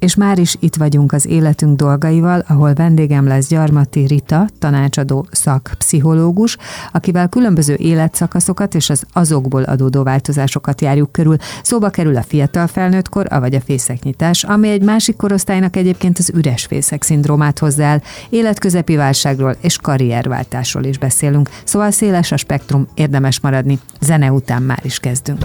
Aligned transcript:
És 0.00 0.14
már 0.14 0.38
is 0.38 0.56
itt 0.60 0.76
vagyunk 0.76 1.12
az 1.12 1.26
életünk 1.26 1.76
dolgaival, 1.76 2.44
ahol 2.48 2.74
vendégem 2.74 3.26
lesz 3.26 3.48
Gyarmati 3.48 4.06
Rita, 4.06 4.48
tanácsadó 4.58 5.26
szakpszichológus, 5.30 6.56
akivel 6.92 7.28
különböző 7.28 7.74
életszakaszokat 7.74 8.74
és 8.74 8.90
az 8.90 9.04
azokból 9.12 9.62
adódó 9.62 10.02
változásokat 10.02 10.80
járjuk 10.80 11.12
körül. 11.12 11.36
Szóba 11.62 11.90
kerül 11.90 12.16
a 12.16 12.22
fiatal 12.22 12.66
felnőttkor, 12.66 13.26
avagy 13.30 13.54
a 13.54 13.60
fészeknyitás, 13.60 14.44
ami 14.44 14.68
egy 14.68 14.82
másik 14.82 15.16
korosztálynak 15.16 15.76
egyébként 15.76 16.18
az 16.18 16.30
üres 16.34 16.64
fészek 16.64 17.02
szindrómát 17.02 17.58
hozzá 17.58 17.90
el. 17.90 18.02
Életközepi 18.28 18.96
válságról 18.96 19.56
és 19.60 19.78
karrierváltásról 19.78 20.84
is 20.84 20.98
beszélünk, 20.98 21.50
szóval 21.64 21.90
széles 21.90 22.32
a 22.32 22.36
spektrum, 22.36 22.86
érdemes 22.94 23.40
maradni. 23.40 23.78
Zene 24.00 24.32
után 24.32 24.62
már 24.62 24.80
is 24.82 24.98
kezdünk. 24.98 25.44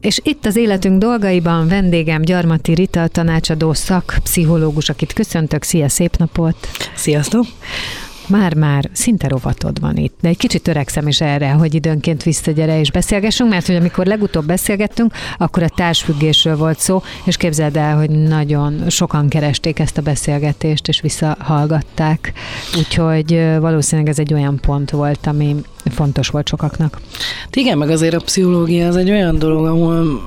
És 0.00 0.20
itt 0.24 0.46
az 0.46 0.56
életünk 0.56 0.98
dolgaiban 0.98 1.68
vendégem 1.68 2.22
Gyarmati 2.22 2.74
Rita, 2.74 3.08
tanácsadó 3.08 3.72
szakpszichológus, 3.72 4.88
akit 4.88 5.12
köszöntök. 5.12 5.62
Szia, 5.62 5.88
szép 5.88 6.16
napot! 6.16 6.56
Sziasztok! 6.94 7.44
Már-már 8.28 8.90
szinte 8.92 9.28
rovatod 9.28 9.80
van 9.80 9.96
itt, 9.96 10.16
de 10.20 10.28
egy 10.28 10.36
kicsit 10.36 10.62
törekszem 10.62 11.08
is 11.08 11.20
erre, 11.20 11.50
hogy 11.50 11.74
időnként 11.74 12.22
visszagyere 12.22 12.80
és 12.80 12.90
beszélgessünk, 12.90 13.50
mert 13.50 13.66
hogy 13.66 13.74
amikor 13.74 14.06
legutóbb 14.06 14.46
beszélgettünk, 14.46 15.12
akkor 15.38 15.62
a 15.62 15.68
társfüggésről 15.68 16.56
volt 16.56 16.78
szó, 16.78 17.02
és 17.24 17.36
képzeld 17.36 17.76
el, 17.76 17.96
hogy 17.96 18.10
nagyon 18.10 18.90
sokan 18.90 19.28
keresték 19.28 19.78
ezt 19.78 19.98
a 19.98 20.02
beszélgetést, 20.02 20.88
és 20.88 21.00
visszahallgatták. 21.00 22.32
Úgyhogy 22.76 23.32
valószínűleg 23.60 24.10
ez 24.10 24.18
egy 24.18 24.34
olyan 24.34 24.58
pont 24.60 24.90
volt, 24.90 25.26
ami 25.26 25.56
fontos 25.90 26.28
volt 26.28 26.48
sokaknak. 26.48 27.00
Igen, 27.52 27.78
meg 27.78 27.90
azért 27.90 28.14
a 28.14 28.20
pszichológia 28.20 28.88
az 28.88 28.96
egy 28.96 29.10
olyan 29.10 29.38
dolog, 29.38 29.66
ahol 29.66 30.22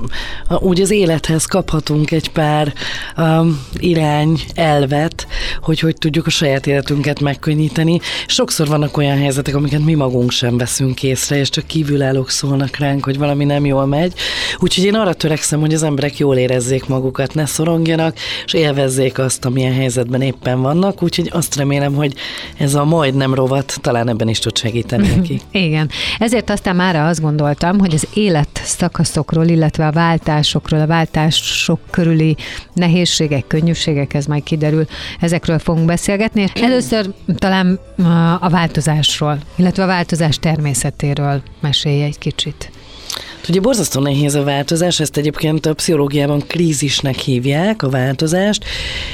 úgy 0.60 0.80
az 0.80 0.90
élethez 0.90 1.44
kaphatunk 1.44 2.10
egy 2.10 2.30
pár 2.30 2.72
um, 3.16 3.60
irány, 3.76 4.40
elvet, 4.54 5.26
hogy 5.62 5.80
hogy 5.80 5.96
tudjuk 5.96 6.26
a 6.26 6.30
saját 6.30 6.66
életünket 6.66 7.20
megkönnyíteni. 7.20 8.00
Sokszor 8.26 8.66
vannak 8.66 8.96
olyan 8.96 9.18
helyzetek, 9.18 9.54
amiket 9.54 9.84
mi 9.84 9.94
magunk 9.94 10.30
sem 10.30 10.56
veszünk 10.56 11.02
észre, 11.02 11.36
és 11.36 11.48
csak 11.48 11.66
kívülállók 11.66 12.30
szólnak 12.30 12.76
ránk, 12.76 13.04
hogy 13.04 13.18
valami 13.18 13.44
nem 13.44 13.66
jól 13.66 13.86
megy. 13.86 14.12
Úgyhogy 14.58 14.84
én 14.84 14.94
arra 14.94 15.14
törekszem, 15.14 15.60
hogy 15.60 15.74
az 15.74 15.82
emberek 15.82 16.18
jól 16.18 16.36
érezzék 16.36 16.86
magukat, 16.86 17.34
ne 17.34 17.46
szorongjanak, 17.46 18.16
és 18.44 18.52
élvezzék 18.52 19.18
azt, 19.18 19.44
amilyen 19.44 19.74
helyzetben 19.74 20.22
éppen 20.22 20.62
vannak. 20.62 21.02
Úgyhogy 21.02 21.28
azt 21.32 21.56
remélem, 21.56 21.94
hogy 21.94 22.14
ez 22.58 22.74
a 22.74 22.84
majdnem 22.84 23.34
rovat 23.34 23.78
talán 23.80 24.08
ebben 24.08 24.28
is 24.28 24.38
tud 24.38 24.58
segíteni 24.58 25.08
nekik. 25.14 25.42
Igen. 25.52 25.90
Ezért 26.18 26.50
aztán 26.50 26.76
már 26.76 26.96
azt 26.96 27.20
gondoltam, 27.20 27.78
hogy 27.78 27.94
az 27.94 28.08
élet 28.14 28.60
szakaszokról, 28.64 29.46
illetve 29.46 29.86
a 29.86 29.92
váltásokról, 29.92 30.80
a 30.80 30.86
váltások 30.86 31.80
körüli 31.90 32.36
nehézségek, 32.74 33.46
könnyűségek, 33.46 34.14
ez 34.14 34.26
majd 34.26 34.42
kiderül, 34.42 34.86
ezekről 35.20 35.58
fogunk 35.58 35.86
beszélgetni. 35.86 36.46
Először 36.54 37.10
talán 37.36 37.78
a 38.40 38.48
változásról, 38.48 39.38
illetve 39.56 39.82
a 39.82 39.86
változás 39.86 40.36
természetéről 40.36 41.42
mesélj 41.60 42.02
egy 42.02 42.18
kicsit. 42.18 42.70
Ugye 43.48 43.60
borzasztó 43.60 44.00
nehéz 44.00 44.34
a 44.34 44.44
változás, 44.44 45.00
ezt 45.00 45.16
egyébként 45.16 45.66
a 45.66 45.74
pszichológiában 45.74 46.42
krízisnek 46.46 47.16
hívják 47.16 47.82
a 47.82 47.88
változást, 47.88 48.64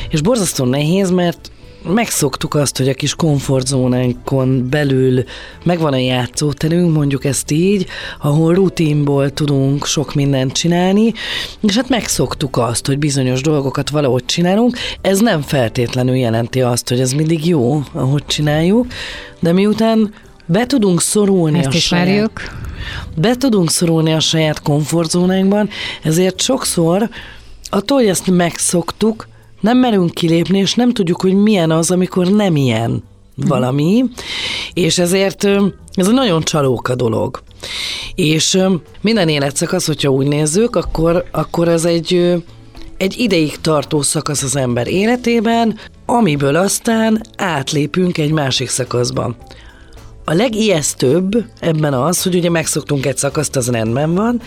és 0.09 0.21
borzasztó 0.21 0.65
nehéz, 0.65 1.11
mert 1.11 1.51
megszoktuk 1.89 2.55
azt, 2.55 2.77
hogy 2.77 2.89
a 2.89 2.95
kis 2.95 3.15
komfortzónánkon 3.15 4.69
belül 4.71 5.25
megvan 5.65 5.93
a 5.93 5.97
játszóterünk, 5.97 6.95
mondjuk 6.95 7.25
ezt 7.25 7.51
így, 7.51 7.87
ahol 8.21 8.55
rutinból 8.55 9.31
tudunk 9.31 9.87
sok 9.87 10.15
mindent 10.15 10.53
csinálni, 10.53 11.13
és 11.61 11.77
hát 11.77 11.89
megszoktuk 11.89 12.57
azt, 12.57 12.87
hogy 12.87 12.99
bizonyos 12.99 13.41
dolgokat 13.41 13.91
valahogy 13.91 14.25
csinálunk. 14.25 14.77
Ez 15.01 15.19
nem 15.19 15.41
feltétlenül 15.41 16.15
jelenti 16.15 16.61
azt, 16.61 16.89
hogy 16.89 17.01
ez 17.01 17.13
mindig 17.13 17.47
jó, 17.47 17.83
ahogy 17.93 18.27
csináljuk, 18.27 18.87
de 19.41 19.53
miután 19.53 20.15
be 20.47 20.67
tudunk 20.67 21.01
szorulni 21.01 21.59
Ezt 21.59 21.69
a 21.69 21.73
ismerjük. 21.77 22.39
saját, 22.39 22.55
be 23.17 23.37
tudunk 23.37 23.71
szorulni 23.71 24.13
a 24.13 24.21
saját 24.21 24.63
komfortzónánkban, 24.63 25.69
ezért 26.03 26.41
sokszor 26.41 27.09
attól, 27.71 27.99
hogy 27.99 28.09
ezt 28.09 28.27
megszoktuk, 28.27 29.29
nem 29.61 29.79
merünk 29.79 30.11
kilépni, 30.11 30.59
és 30.59 30.75
nem 30.75 30.93
tudjuk, 30.93 31.21
hogy 31.21 31.35
milyen 31.35 31.71
az, 31.71 31.91
amikor 31.91 32.27
nem 32.27 32.57
ilyen 32.57 33.03
valami, 33.35 34.05
és 34.73 34.99
ezért 34.99 35.45
ez 35.95 36.09
egy 36.09 36.13
nagyon 36.13 36.43
csalóka 36.43 36.95
dolog. 36.95 37.43
És 38.15 38.59
minden 39.01 39.29
életszakasz, 39.29 39.87
hogyha 39.87 40.11
úgy 40.11 40.27
nézzük, 40.27 40.77
akkor, 40.77 41.25
akkor 41.33 41.69
ez 41.69 41.85
egy, 41.85 42.43
egy 42.97 43.19
ideig 43.19 43.61
tartó 43.61 44.03
szakasz 44.03 44.43
az 44.43 44.57
ember 44.57 44.89
életében, 44.89 45.79
amiből 46.07 46.57
aztán 46.57 47.23
átlépünk 47.37 48.19
egy 48.19 48.33
másik 48.33 48.69
szakaszba. 48.69 49.37
A 50.29 50.35
legijesztőbb 50.35 51.45
ebben 51.61 51.95
az, 51.95 52.23
hogy 52.23 52.35
ugye 52.35 52.51
megszoktunk 52.51 53.07
egy 53.07 53.17
szakaszt, 53.17 53.57
az 53.57 53.71
rendben 53.71 54.15
van, 54.15 54.41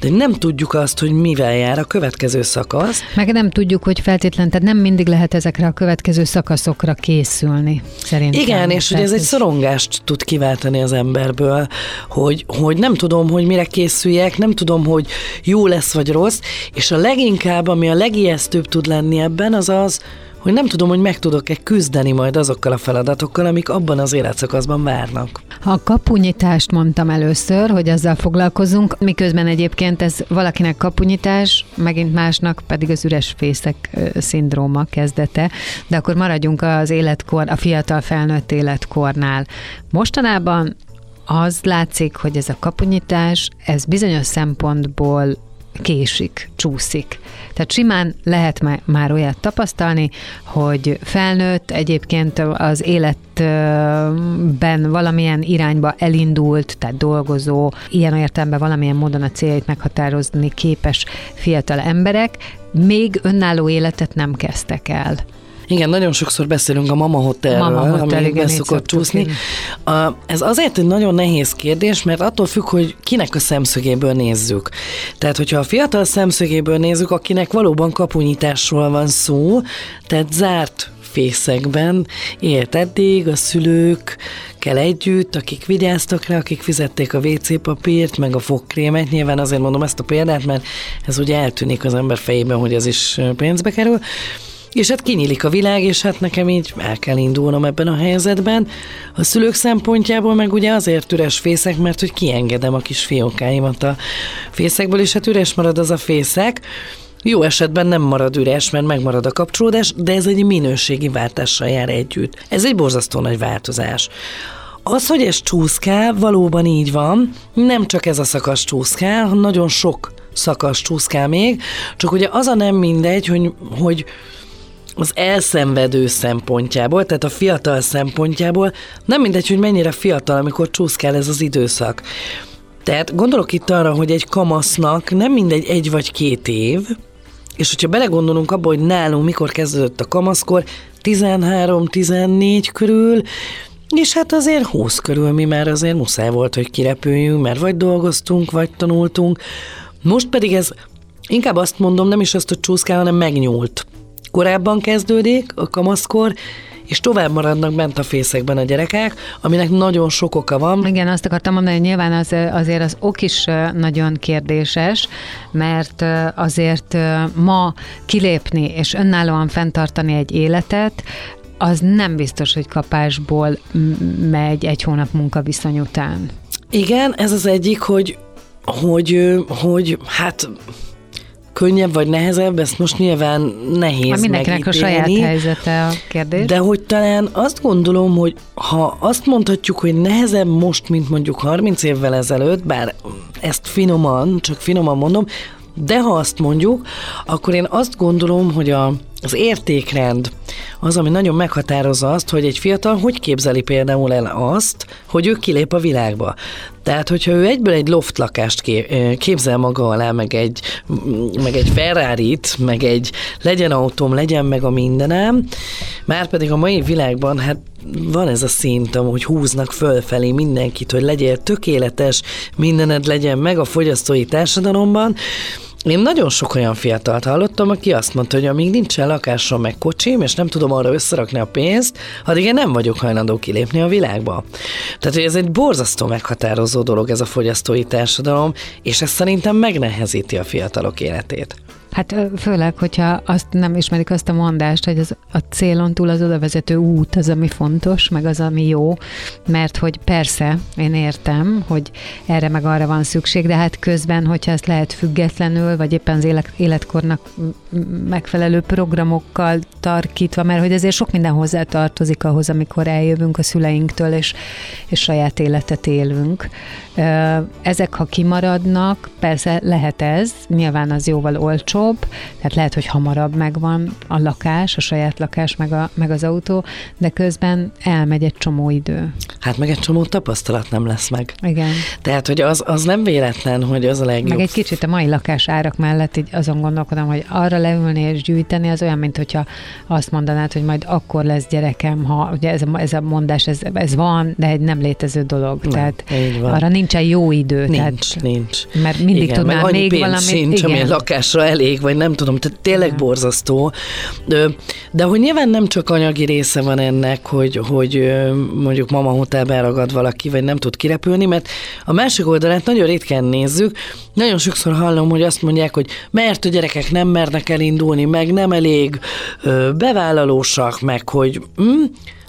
de 0.00 0.10
nem 0.10 0.32
tudjuk 0.32 0.74
azt, 0.74 0.98
hogy 0.98 1.10
mivel 1.10 1.54
jár 1.54 1.78
a 1.78 1.84
következő 1.84 2.42
szakasz. 2.42 3.00
Meg 3.14 3.32
nem 3.32 3.50
tudjuk, 3.50 3.84
hogy 3.84 4.00
feltétlen, 4.00 4.50
tehát 4.50 4.66
nem 4.66 4.76
mindig 4.76 5.06
lehet 5.06 5.34
ezekre 5.34 5.66
a 5.66 5.72
következő 5.72 6.24
szakaszokra 6.24 6.94
készülni, 6.94 7.82
szerintem. 7.98 8.40
Igen, 8.40 8.70
és 8.70 8.92
hogy 8.92 9.00
ez 9.02 9.12
egy 9.12 9.20
szorongást 9.20 10.00
tud 10.04 10.24
kiváltani 10.24 10.82
az 10.82 10.92
emberből, 10.92 11.66
hogy, 12.08 12.44
hogy 12.46 12.78
nem 12.78 12.94
tudom, 12.94 13.30
hogy 13.30 13.46
mire 13.46 13.64
készüljek, 13.64 14.38
nem 14.38 14.52
tudom, 14.52 14.84
hogy 14.84 15.06
jó 15.44 15.66
lesz 15.66 15.94
vagy 15.94 16.12
rossz, 16.12 16.40
és 16.74 16.90
a 16.90 16.96
leginkább, 16.96 17.68
ami 17.68 17.88
a 17.88 17.94
legijesztőbb 17.94 18.66
tud 18.66 18.86
lenni 18.86 19.18
ebben, 19.18 19.54
az 19.54 19.68
az, 19.68 20.00
hogy 20.48 20.56
nem 20.56 20.66
tudom, 20.66 20.88
hogy 20.88 21.00
meg 21.00 21.18
tudok-e 21.18 21.56
küzdeni 21.62 22.12
majd 22.12 22.36
azokkal 22.36 22.72
a 22.72 22.76
feladatokkal, 22.76 23.46
amik 23.46 23.68
abban 23.68 23.98
az 23.98 24.12
életszakaszban 24.12 24.82
várnak. 24.82 25.40
A 25.64 25.82
kapunyítást 25.82 26.72
mondtam 26.72 27.10
először, 27.10 27.70
hogy 27.70 27.88
azzal 27.88 28.14
foglalkozunk, 28.14 28.98
miközben 28.98 29.46
egyébként 29.46 30.02
ez 30.02 30.16
valakinek 30.28 30.76
kapunyítás, 30.76 31.64
megint 31.74 32.14
másnak 32.14 32.62
pedig 32.66 32.90
az 32.90 33.04
üres 33.04 33.34
fészek 33.36 33.96
szindróma 34.14 34.84
kezdete, 34.84 35.50
de 35.88 35.96
akkor 35.96 36.14
maradjunk 36.14 36.62
az 36.62 36.90
életkor, 36.90 37.50
a 37.50 37.56
fiatal 37.56 38.00
felnőtt 38.00 38.52
életkornál. 38.52 39.46
Mostanában 39.90 40.76
az 41.26 41.58
látszik, 41.62 42.16
hogy 42.16 42.36
ez 42.36 42.48
a 42.48 42.56
kapunyítás, 42.58 43.48
ez 43.66 43.84
bizonyos 43.84 44.26
szempontból 44.26 45.36
késik, 45.82 46.50
csúszik. 46.56 47.18
Tehát 47.54 47.72
simán 47.72 48.14
lehet 48.24 48.60
már 48.84 49.12
olyat 49.12 49.38
tapasztalni, 49.40 50.10
hogy 50.44 50.98
felnőtt 51.02 51.70
egyébként 51.70 52.38
az 52.38 52.86
életben 52.86 54.20
valamilyen 54.90 55.42
irányba 55.42 55.94
elindult, 55.98 56.76
tehát 56.78 56.96
dolgozó, 56.96 57.72
ilyen 57.90 58.16
értelemben 58.16 58.58
valamilyen 58.58 58.96
módon 58.96 59.22
a 59.22 59.30
céljait 59.30 59.66
meghatározni 59.66 60.50
képes 60.54 61.04
fiatal 61.34 61.78
emberek, 61.78 62.36
még 62.70 63.20
önálló 63.22 63.68
életet 63.68 64.14
nem 64.14 64.34
kezdtek 64.34 64.88
el. 64.88 65.16
Igen, 65.68 65.88
nagyon 65.88 66.12
sokszor 66.12 66.46
beszélünk 66.46 66.90
a 66.90 66.94
Mama 66.94 67.18
Hotelről, 67.18 67.68
Mama 67.68 67.98
Hotel, 67.98 68.18
ami 68.18 68.26
igen, 68.26 68.48
szoktuk 68.48 68.86
csúszni. 68.86 69.26
A, 69.84 70.08
ez 70.26 70.40
azért 70.40 70.78
egy 70.78 70.86
nagyon 70.86 71.14
nehéz 71.14 71.52
kérdés, 71.52 72.02
mert 72.02 72.20
attól 72.20 72.46
függ, 72.46 72.68
hogy 72.68 72.96
kinek 73.02 73.34
a 73.34 73.38
szemszögéből 73.38 74.12
nézzük. 74.12 74.68
Tehát, 75.18 75.36
hogyha 75.36 75.58
a 75.58 75.62
fiatal 75.62 76.04
szemszögéből 76.04 76.78
nézzük, 76.78 77.10
akinek 77.10 77.52
valóban 77.52 77.90
kapunyításról 77.90 78.90
van 78.90 79.06
szó, 79.06 79.60
tehát 80.06 80.32
zárt 80.32 80.90
fészekben 81.00 82.06
élt 82.40 82.74
eddig, 82.74 83.28
a 83.28 83.36
szülők 83.36 84.16
kell 84.58 84.76
együtt, 84.76 85.36
akik 85.36 85.66
vigyáztak 85.66 86.24
rá, 86.24 86.36
akik 86.36 86.62
fizették 86.62 87.14
a 87.14 87.18
WC 87.18 87.60
papírt, 87.60 88.16
meg 88.16 88.34
a 88.34 88.38
fogkrémet. 88.38 89.10
Nyilván 89.10 89.38
azért 89.38 89.60
mondom 89.60 89.82
ezt 89.82 90.00
a 90.00 90.04
példát, 90.04 90.44
mert 90.44 90.64
ez 91.06 91.18
ugye 91.18 91.36
eltűnik 91.36 91.84
az 91.84 91.94
ember 91.94 92.18
fejében, 92.18 92.58
hogy 92.58 92.74
ez 92.74 92.86
is 92.86 93.20
pénzbe 93.36 93.70
kerül. 93.70 93.98
És 94.72 94.88
hát 94.88 95.02
kinyílik 95.02 95.44
a 95.44 95.48
világ, 95.48 95.82
és 95.82 96.02
hát 96.02 96.20
nekem 96.20 96.48
így 96.48 96.74
el 96.76 96.98
kell 96.98 97.16
indulnom 97.16 97.64
ebben 97.64 97.88
a 97.88 97.96
helyzetben. 97.96 98.66
A 99.16 99.24
szülők 99.24 99.54
szempontjából 99.54 100.34
meg 100.34 100.52
ugye 100.52 100.72
azért 100.72 101.12
üres 101.12 101.38
fészek, 101.38 101.76
mert 101.76 102.00
hogy 102.00 102.12
kiengedem 102.12 102.74
a 102.74 102.78
kis 102.78 103.04
fiókáimat 103.04 103.82
a 103.82 103.96
fészekből, 104.50 105.00
és 105.00 105.12
hát 105.12 105.26
üres 105.26 105.54
marad 105.54 105.78
az 105.78 105.90
a 105.90 105.96
fészek. 105.96 106.60
Jó 107.22 107.42
esetben 107.42 107.86
nem 107.86 108.02
marad 108.02 108.36
üres, 108.36 108.70
mert 108.70 108.86
megmarad 108.86 109.26
a 109.26 109.32
kapcsolódás, 109.32 109.92
de 109.96 110.12
ez 110.12 110.26
egy 110.26 110.44
minőségi 110.44 111.08
váltással 111.08 111.68
jár 111.68 111.88
együtt. 111.88 112.44
Ez 112.48 112.64
egy 112.64 112.74
borzasztó 112.74 113.20
nagy 113.20 113.38
változás. 113.38 114.08
Az, 114.82 115.06
hogy 115.06 115.22
ez 115.22 115.42
csúszkál, 115.42 116.14
valóban 116.14 116.66
így 116.66 116.92
van, 116.92 117.32
nem 117.54 117.86
csak 117.86 118.06
ez 118.06 118.18
a 118.18 118.24
szakasz 118.24 118.64
csúszkál, 118.64 119.28
nagyon 119.28 119.68
sok 119.68 120.12
szakasz 120.32 120.80
csúszkál 120.80 121.28
még, 121.28 121.62
csak 121.96 122.12
ugye 122.12 122.28
az 122.30 122.46
a 122.46 122.54
nem 122.54 122.74
mindegy, 122.74 123.26
hogy, 123.26 123.52
hogy 123.78 124.04
az 125.00 125.12
elszenvedő 125.14 126.06
szempontjából, 126.06 127.04
tehát 127.04 127.24
a 127.24 127.28
fiatal 127.28 127.80
szempontjából, 127.80 128.72
nem 129.04 129.20
mindegy, 129.20 129.48
hogy 129.48 129.58
mennyire 129.58 129.90
fiatal, 129.90 130.36
amikor 130.36 130.70
csúszkál 130.70 131.14
ez 131.14 131.28
az 131.28 131.40
időszak. 131.40 132.02
Tehát 132.82 133.14
gondolok 133.14 133.52
itt 133.52 133.70
arra, 133.70 133.94
hogy 133.94 134.10
egy 134.10 134.24
kamasznak 134.24 135.10
nem 135.10 135.32
mindegy 135.32 135.64
egy 135.64 135.90
vagy 135.90 136.12
két 136.12 136.48
év, 136.48 136.80
és 137.56 137.70
hogyha 137.70 137.88
belegondolunk 137.88 138.50
abba, 138.50 138.68
hogy 138.68 138.80
nálunk 138.80 139.24
mikor 139.24 139.50
kezdődött 139.50 140.00
a 140.00 140.08
kamaszkor, 140.08 140.64
13-14 141.02 142.68
körül, 142.72 143.22
és 143.96 144.12
hát 144.12 144.32
azért 144.32 144.66
20 144.66 144.98
körül 144.98 145.32
mi 145.32 145.44
már 145.44 145.68
azért 145.68 145.96
muszáj 145.96 146.30
volt, 146.30 146.54
hogy 146.54 146.70
kirepüljünk, 146.70 147.42
mert 147.42 147.58
vagy 147.58 147.76
dolgoztunk, 147.76 148.50
vagy 148.50 148.70
tanultunk. 148.76 149.38
Most 150.02 150.28
pedig 150.28 150.54
ez, 150.54 150.70
inkább 151.26 151.56
azt 151.56 151.78
mondom, 151.78 152.08
nem 152.08 152.20
is 152.20 152.34
azt, 152.34 152.48
hogy 152.48 152.60
csúszkál, 152.60 152.98
hanem 152.98 153.14
megnyúlt. 153.14 153.86
Korábban 154.30 154.80
kezdődik 154.80 155.52
a 155.54 155.68
kamaszkor, 155.68 156.34
és 156.86 157.00
tovább 157.00 157.32
maradnak 157.32 157.74
bent 157.74 157.98
a 157.98 158.02
fészekben 158.02 158.56
a 158.56 158.62
gyerekek, 158.62 159.14
aminek 159.40 159.70
nagyon 159.70 160.08
sok 160.08 160.34
oka 160.34 160.58
van. 160.58 160.86
Igen, 160.86 161.08
azt 161.08 161.26
akartam 161.26 161.54
mondani, 161.54 161.76
hogy 161.76 161.84
nyilván 161.84 162.12
az, 162.12 162.34
azért 162.52 162.82
az 162.82 162.96
ok 163.00 163.22
is 163.22 163.44
nagyon 163.74 164.14
kérdéses, 164.14 165.08
mert 165.50 166.04
azért 166.34 166.96
ma 167.34 167.74
kilépni 168.06 168.72
és 168.76 168.94
önállóan 168.94 169.48
fenntartani 169.48 170.14
egy 170.14 170.32
életet, 170.32 171.02
az 171.58 171.80
nem 171.80 172.16
biztos, 172.16 172.54
hogy 172.54 172.68
kapásból 172.68 173.58
megy 174.30 174.64
egy 174.64 174.82
hónap 174.82 175.08
munkaviszony 175.12 175.80
után. 175.80 176.30
Igen, 176.70 177.14
ez 177.14 177.32
az 177.32 177.46
egyik, 177.46 177.80
hogy, 177.80 178.18
hogy, 178.64 179.36
hogy 179.48 179.98
hát 180.06 180.48
könnyebb 181.58 181.92
vagy 181.92 182.08
nehezebb, 182.08 182.58
ezt 182.58 182.78
most 182.78 182.98
nyilván 182.98 183.40
nehéz 183.74 184.10
Hát 184.10 184.20
mindenkinek 184.20 184.66
a 184.66 184.72
saját 184.72 185.00
megítélni. 185.00 185.26
helyzete 185.26 185.86
a 185.86 185.90
kérdés. 186.08 186.46
De 186.46 186.58
hogy 186.58 186.80
talán 186.80 187.28
azt 187.32 187.62
gondolom, 187.62 188.16
hogy 188.16 188.34
ha 188.54 188.96
azt 189.00 189.26
mondhatjuk, 189.26 189.78
hogy 189.78 189.94
nehezebb 189.94 190.46
most, 190.46 190.88
mint 190.88 191.08
mondjuk 191.08 191.40
30 191.40 191.82
évvel 191.82 192.14
ezelőtt, 192.14 192.64
bár 192.64 192.94
ezt 193.40 193.66
finoman, 193.66 194.40
csak 194.40 194.60
finoman 194.60 194.96
mondom, 194.96 195.26
de 195.74 196.00
ha 196.00 196.14
azt 196.14 196.38
mondjuk, 196.38 196.86
akkor 197.26 197.54
én 197.54 197.66
azt 197.70 197.96
gondolom, 197.96 198.52
hogy 198.52 198.70
a, 198.70 198.92
az 199.22 199.34
értékrend 199.34 200.30
az, 200.80 200.96
ami 200.96 201.08
nagyon 201.08 201.34
meghatározza 201.34 202.12
azt, 202.12 202.30
hogy 202.30 202.44
egy 202.44 202.58
fiatal 202.58 202.96
hogy 202.96 203.20
képzeli 203.20 203.60
például 203.60 204.12
el 204.12 204.26
azt, 204.26 204.86
hogy 205.06 205.26
ő 205.26 205.32
kilép 205.32 205.72
a 205.72 205.78
világba. 205.78 206.34
Tehát, 206.82 207.08
hogyha 207.08 207.32
ő 207.32 207.46
egyből 207.46 207.74
egy 207.74 207.88
loft 207.88 208.18
lakást 208.18 208.60
ké- 208.60 209.18
képzel 209.18 209.56
maga 209.56 209.88
alá, 209.88 210.12
meg 210.12 210.34
egy, 210.34 210.60
meg 211.42 211.54
egy 211.54 211.68
ferrari 211.74 212.38
meg 212.58 212.82
egy 212.82 213.12
legyen 213.42 213.70
autóm, 213.70 214.14
legyen 214.14 214.44
meg 214.44 214.64
a 214.64 214.70
mindenem, 214.70 215.44
már 216.04 216.26
pedig 216.26 216.52
a 216.52 216.56
mai 216.56 216.80
világban 216.80 217.38
hát 217.38 217.58
van 217.92 218.28
ez 218.28 218.42
a 218.42 218.48
szint, 218.48 218.94
hogy 218.94 219.24
húznak 219.24 219.72
fölfelé 219.72 220.32
mindenkit, 220.32 220.92
hogy 220.92 221.02
legyél 221.02 221.36
tökéletes, 221.36 222.22
mindened 222.56 223.06
legyen 223.06 223.38
meg 223.38 223.58
a 223.58 223.64
fogyasztói 223.64 224.24
társadalomban, 224.24 225.14
én 225.84 225.98
nagyon 225.98 226.28
sok 226.28 226.54
olyan 226.54 226.74
fiatalt 226.74 227.24
hallottam, 227.24 227.70
aki 227.70 227.92
azt 227.92 228.14
mondta, 228.14 228.36
hogy 228.36 228.46
amíg 228.46 228.70
nincsen 228.70 229.08
lakásom 229.08 229.60
meg 229.60 229.78
kocsim, 229.78 230.20
és 230.20 230.34
nem 230.34 230.46
tudom 230.46 230.72
arra 230.72 230.92
összerakni 230.92 231.38
a 231.38 231.46
pénzt, 231.46 231.98
addig 232.24 232.44
én 232.44 232.54
nem 232.54 232.72
vagyok 232.72 232.98
hajlandó 232.98 233.38
kilépni 233.38 233.80
a 233.80 233.86
világba. 233.86 234.44
Tehát, 234.98 235.16
hogy 235.16 235.24
ez 235.24 235.34
egy 235.34 235.50
borzasztó 235.50 236.06
meghatározó 236.06 236.82
dolog 236.82 237.10
ez 237.10 237.20
a 237.20 237.24
fogyasztói 237.24 237.84
társadalom, 237.84 238.52
és 238.82 239.02
ez 239.02 239.10
szerintem 239.10 239.56
megnehezíti 239.56 240.36
a 240.36 240.44
fiatalok 240.44 241.00
életét. 241.00 241.56
Hát 241.98 242.14
főleg, 242.36 242.78
hogyha 242.78 243.22
azt 243.24 243.46
nem 243.50 243.76
ismerik 243.76 244.10
azt 244.10 244.28
a 244.28 244.32
mondást, 244.32 244.84
hogy 244.84 244.98
az, 244.98 245.16
a 245.32 245.38
célon 245.38 245.94
túl 245.94 246.08
az 246.08 246.22
odavezető 246.22 246.76
út 246.76 247.16
az, 247.16 247.28
ami 247.28 247.48
fontos, 247.48 248.08
meg 248.08 248.24
az, 248.24 248.40
ami 248.40 248.66
jó, 248.66 248.94
mert 249.48 249.76
hogy 249.76 249.96
persze, 249.96 250.58
én 250.76 250.94
értem, 250.94 251.64
hogy 251.66 251.90
erre 252.26 252.48
meg 252.48 252.64
arra 252.64 252.86
van 252.86 253.02
szükség, 253.02 253.46
de 253.46 253.56
hát 253.56 253.78
közben, 253.78 254.26
hogyha 254.26 254.52
ezt 254.52 254.66
lehet 254.66 254.92
függetlenül, 254.92 255.76
vagy 255.76 255.92
éppen 255.92 256.16
az 256.16 256.24
élet, 256.24 256.52
életkornak 256.56 257.20
megfelelő 258.08 258.60
programokkal 258.60 259.58
tarkítva, 259.80 260.42
mert 260.42 260.60
hogy 260.60 260.72
azért 260.72 260.94
sok 260.94 261.10
minden 261.10 261.32
hozzá 261.32 261.62
tartozik 261.62 262.24
ahhoz, 262.24 262.50
amikor 262.50 262.86
eljövünk 262.86 263.38
a 263.38 263.42
szüleinktől, 263.42 264.12
és, 264.12 264.34
és 264.86 265.00
saját 265.00 265.38
életet 265.38 265.86
élünk. 265.86 266.48
Ezek, 267.62 267.94
ha 267.94 268.04
kimaradnak, 268.04 269.10
persze 269.18 269.60
lehet 269.62 270.02
ez, 270.02 270.32
nyilván 270.48 270.90
az 270.90 271.06
jóval 271.06 271.36
olcsóbb, 271.36 271.98
tehát 272.36 272.54
lehet, 272.54 272.74
hogy 272.74 272.86
hamarabb 272.86 273.34
megvan 273.34 273.96
a 274.06 274.18
lakás, 274.18 274.76
a 274.76 274.80
saját 274.80 275.18
lakás, 275.18 275.56
meg, 275.56 275.72
a, 275.72 275.90
meg 275.94 276.10
az 276.10 276.24
autó, 276.24 276.64
de 276.98 277.08
közben 277.08 277.72
elmegy 277.82 278.24
egy 278.24 278.34
csomó 278.38 278.70
idő. 278.70 279.14
Hát 279.40 279.58
meg 279.58 279.70
egy 279.70 279.78
csomó 279.78 280.04
tapasztalat 280.04 280.70
nem 280.70 280.86
lesz 280.86 281.08
meg. 281.08 281.34
Igen. 281.42 281.70
Tehát, 282.02 282.26
hogy 282.26 282.40
az, 282.40 282.62
az 282.66 282.84
nem 282.84 283.04
véletlen, 283.04 283.64
hogy 283.64 283.86
az 283.86 284.00
a 284.00 284.04
legjobb. 284.04 284.28
Meg 284.28 284.40
egy 284.40 284.52
kicsit 284.52 284.82
a 284.82 284.86
mai 284.86 285.06
lakás 285.06 285.48
árak 285.48 285.76
mellett 285.76 286.16
így 286.16 286.28
azon 286.32 286.60
gondolkodom, 286.60 287.06
hogy 287.06 287.24
arra 287.28 287.58
leülni 287.58 288.00
és 288.00 288.22
gyűjteni, 288.22 288.68
az 288.68 288.82
olyan, 288.82 288.98
mint 288.98 289.16
hogyha 289.16 289.46
azt 289.86 290.10
mondanád, 290.10 290.52
hogy 290.52 290.62
majd 290.62 290.84
akkor 290.86 291.24
lesz 291.24 291.46
gyerekem, 291.50 292.04
ha 292.04 292.30
ugye 292.32 292.50
ez 292.50 292.62
a, 292.62 292.80
ez 292.80 292.92
a 292.92 293.00
mondás, 293.00 293.46
ez, 293.46 293.58
ez 293.72 293.94
van, 293.94 294.34
de 294.36 294.46
egy 294.46 294.60
nem 294.60 294.80
létező 294.80 295.22
dolog. 295.22 295.62
Nem, 295.62 295.70
tehát 295.70 296.04
arra 296.42 296.68
nincsen 296.68 297.02
jó 297.02 297.32
idő. 297.32 297.66
Nincs, 297.66 297.76
tehát, 297.76 298.22
nincs. 298.22 298.58
Mert 298.82 298.98
mindig 298.98 299.22
igen, 299.22 299.34
tudnál 299.34 299.62
meg 299.62 299.72
még 299.72 299.98
valamit. 299.98 300.20
sincs, 300.20 300.62
ami 300.62 300.72
igen. 300.72 300.86
a 300.86 300.90
lakásra 300.90 301.44
elég, 301.44 301.80
vagy 301.80 301.96
nem 301.96 302.12
tudom, 302.12 302.36
tehát 302.36 302.60
tényleg 302.60 302.86
Igen. 302.86 302.98
borzasztó. 302.98 303.72
De, 304.26 304.46
de 304.90 305.04
hogy 305.04 305.20
nyilván 305.20 305.48
nem 305.48 305.66
csak 305.66 305.90
anyagi 305.90 306.24
része 306.24 306.62
van 306.62 306.78
ennek, 306.78 307.26
hogy, 307.26 307.60
hogy 307.68 308.12
mondjuk 308.54 308.90
mama 308.90 309.10
hotelben 309.10 309.62
ragad 309.62 309.92
valaki, 309.92 310.28
vagy 310.28 310.44
nem 310.44 310.56
tud 310.56 310.76
kirepülni, 310.76 311.26
mert 311.26 311.48
a 311.84 311.92
másik 311.92 312.26
oldalát 312.26 312.64
nagyon 312.64 312.86
ritkán 312.86 313.24
nézzük. 313.24 313.76
Nagyon 314.14 314.38
sokszor 314.38 314.72
hallom, 314.72 315.10
hogy 315.10 315.22
azt 315.22 315.42
mondják, 315.42 315.74
hogy 315.74 315.86
mert 316.10 316.44
a 316.44 316.48
gyerekek 316.48 316.90
nem 316.90 317.08
mernek 317.08 317.48
elindulni, 317.48 318.04
meg 318.04 318.32
nem 318.32 318.52
elég 318.52 319.00
ö, 319.42 319.57
bevállalósak, 319.76 320.80
meg 320.80 321.08
hogy... 321.08 321.42
Hm, 321.56 321.84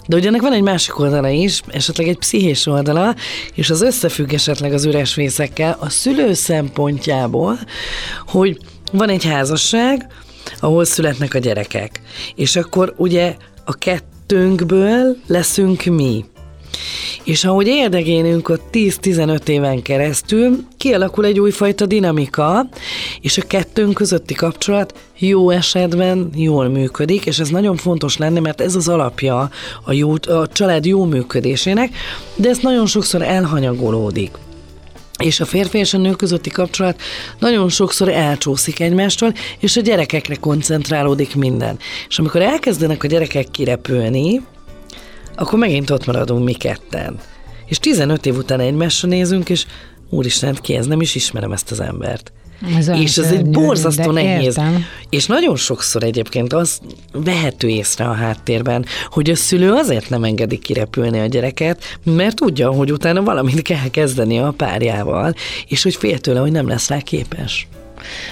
de 0.06 0.16
ugye 0.16 0.28
ennek 0.28 0.40
van 0.40 0.52
egy 0.52 0.62
másik 0.62 0.98
oldala 0.98 1.28
is, 1.28 1.60
esetleg 1.68 2.08
egy 2.08 2.18
pszichés 2.18 2.66
oldala, 2.66 3.14
és 3.54 3.70
az 3.70 3.82
összefügg 3.82 4.32
esetleg 4.32 4.72
az 4.72 4.84
üres 4.84 5.12
fészekkel 5.12 5.76
a 5.80 5.88
szülő 5.88 6.32
szempontjából, 6.32 7.58
hogy 8.26 8.58
van 8.92 9.08
egy 9.08 9.24
házasság, 9.24 10.06
ahol 10.60 10.84
születnek 10.84 11.34
a 11.34 11.38
gyerekek. 11.38 12.00
És 12.34 12.56
akkor 12.56 12.94
ugye 12.96 13.36
a 13.64 13.72
kettőnkből 13.72 15.16
leszünk 15.26 15.84
mi. 15.84 16.24
És 17.24 17.44
ahogy 17.44 17.66
érdegélünk 17.66 18.48
ott 18.48 18.62
10-15 18.72 19.48
éven 19.48 19.82
keresztül, 19.82 20.64
kialakul 20.76 21.24
egy 21.24 21.40
újfajta 21.40 21.86
dinamika, 21.86 22.68
és 23.20 23.38
a 23.38 23.46
kettőnk 23.46 23.94
közötti 23.94 24.34
kapcsolat 24.34 24.94
jó 25.18 25.50
esetben 25.50 26.30
jól 26.34 26.68
működik, 26.68 27.26
és 27.26 27.38
ez 27.38 27.48
nagyon 27.48 27.76
fontos 27.76 28.16
lenne, 28.16 28.40
mert 28.40 28.60
ez 28.60 28.74
az 28.74 28.88
alapja 28.88 29.50
a, 29.84 29.92
jó, 29.92 30.12
a 30.12 30.48
család 30.52 30.84
jó 30.84 31.04
működésének, 31.04 31.94
de 32.36 32.48
ez 32.48 32.58
nagyon 32.58 32.86
sokszor 32.86 33.22
elhanyagolódik. 33.22 34.30
és 35.18 35.40
a 35.40 35.44
férfi 35.44 35.78
és 35.78 35.94
a 35.94 35.98
nő 35.98 36.10
közötti 36.10 36.50
kapcsolat 36.50 37.00
nagyon 37.38 37.68
sokszor 37.68 38.08
elcsúszik 38.08 38.80
egymástól, 38.80 39.32
és 39.58 39.76
a 39.76 39.80
gyerekekre 39.80 40.34
koncentrálódik 40.34 41.34
minden. 41.34 41.78
És 42.08 42.18
amikor 42.18 42.42
elkezdenek 42.42 43.04
a 43.04 43.06
gyerekek 43.06 43.50
kirepülni, 43.50 44.40
akkor 45.40 45.58
megint 45.58 45.90
ott 45.90 46.06
maradunk 46.06 46.44
mi 46.44 46.52
ketten. 46.52 47.18
És 47.66 47.78
15 47.78 48.26
év 48.26 48.36
után 48.36 48.60
egymásra 48.60 49.08
nézünk, 49.08 49.48
és 49.48 49.66
úristen, 50.08 50.58
ki 50.62 50.74
ez, 50.74 50.86
nem 50.86 51.00
is 51.00 51.14
ismerem 51.14 51.52
ezt 51.52 51.70
az 51.70 51.80
embert. 51.80 52.32
Ez 52.76 52.88
és 52.88 53.16
ez 53.18 53.30
egy 53.30 53.50
borzasztó 53.50 54.10
nehéz. 54.10 54.44
értem. 54.44 54.84
És 55.08 55.26
nagyon 55.26 55.56
sokszor 55.56 56.02
egyébként 56.02 56.52
az 56.52 56.80
vehető 57.12 57.68
észre 57.68 58.04
a 58.04 58.12
háttérben, 58.12 58.84
hogy 59.06 59.30
a 59.30 59.36
szülő 59.36 59.72
azért 59.72 60.10
nem 60.10 60.24
engedi 60.24 60.58
kirepülni 60.58 61.18
a 61.18 61.26
gyereket, 61.26 61.98
mert 62.04 62.36
tudja, 62.36 62.70
hogy 62.70 62.92
utána 62.92 63.22
valamit 63.22 63.62
kell 63.62 63.90
kezdeni 63.90 64.38
a 64.38 64.54
párjával, 64.56 65.34
és 65.68 65.82
hogy 65.82 65.94
fél 65.94 66.18
tőle, 66.18 66.40
hogy 66.40 66.52
nem 66.52 66.68
lesz 66.68 66.88
rá 66.88 66.98
képes. 66.98 67.68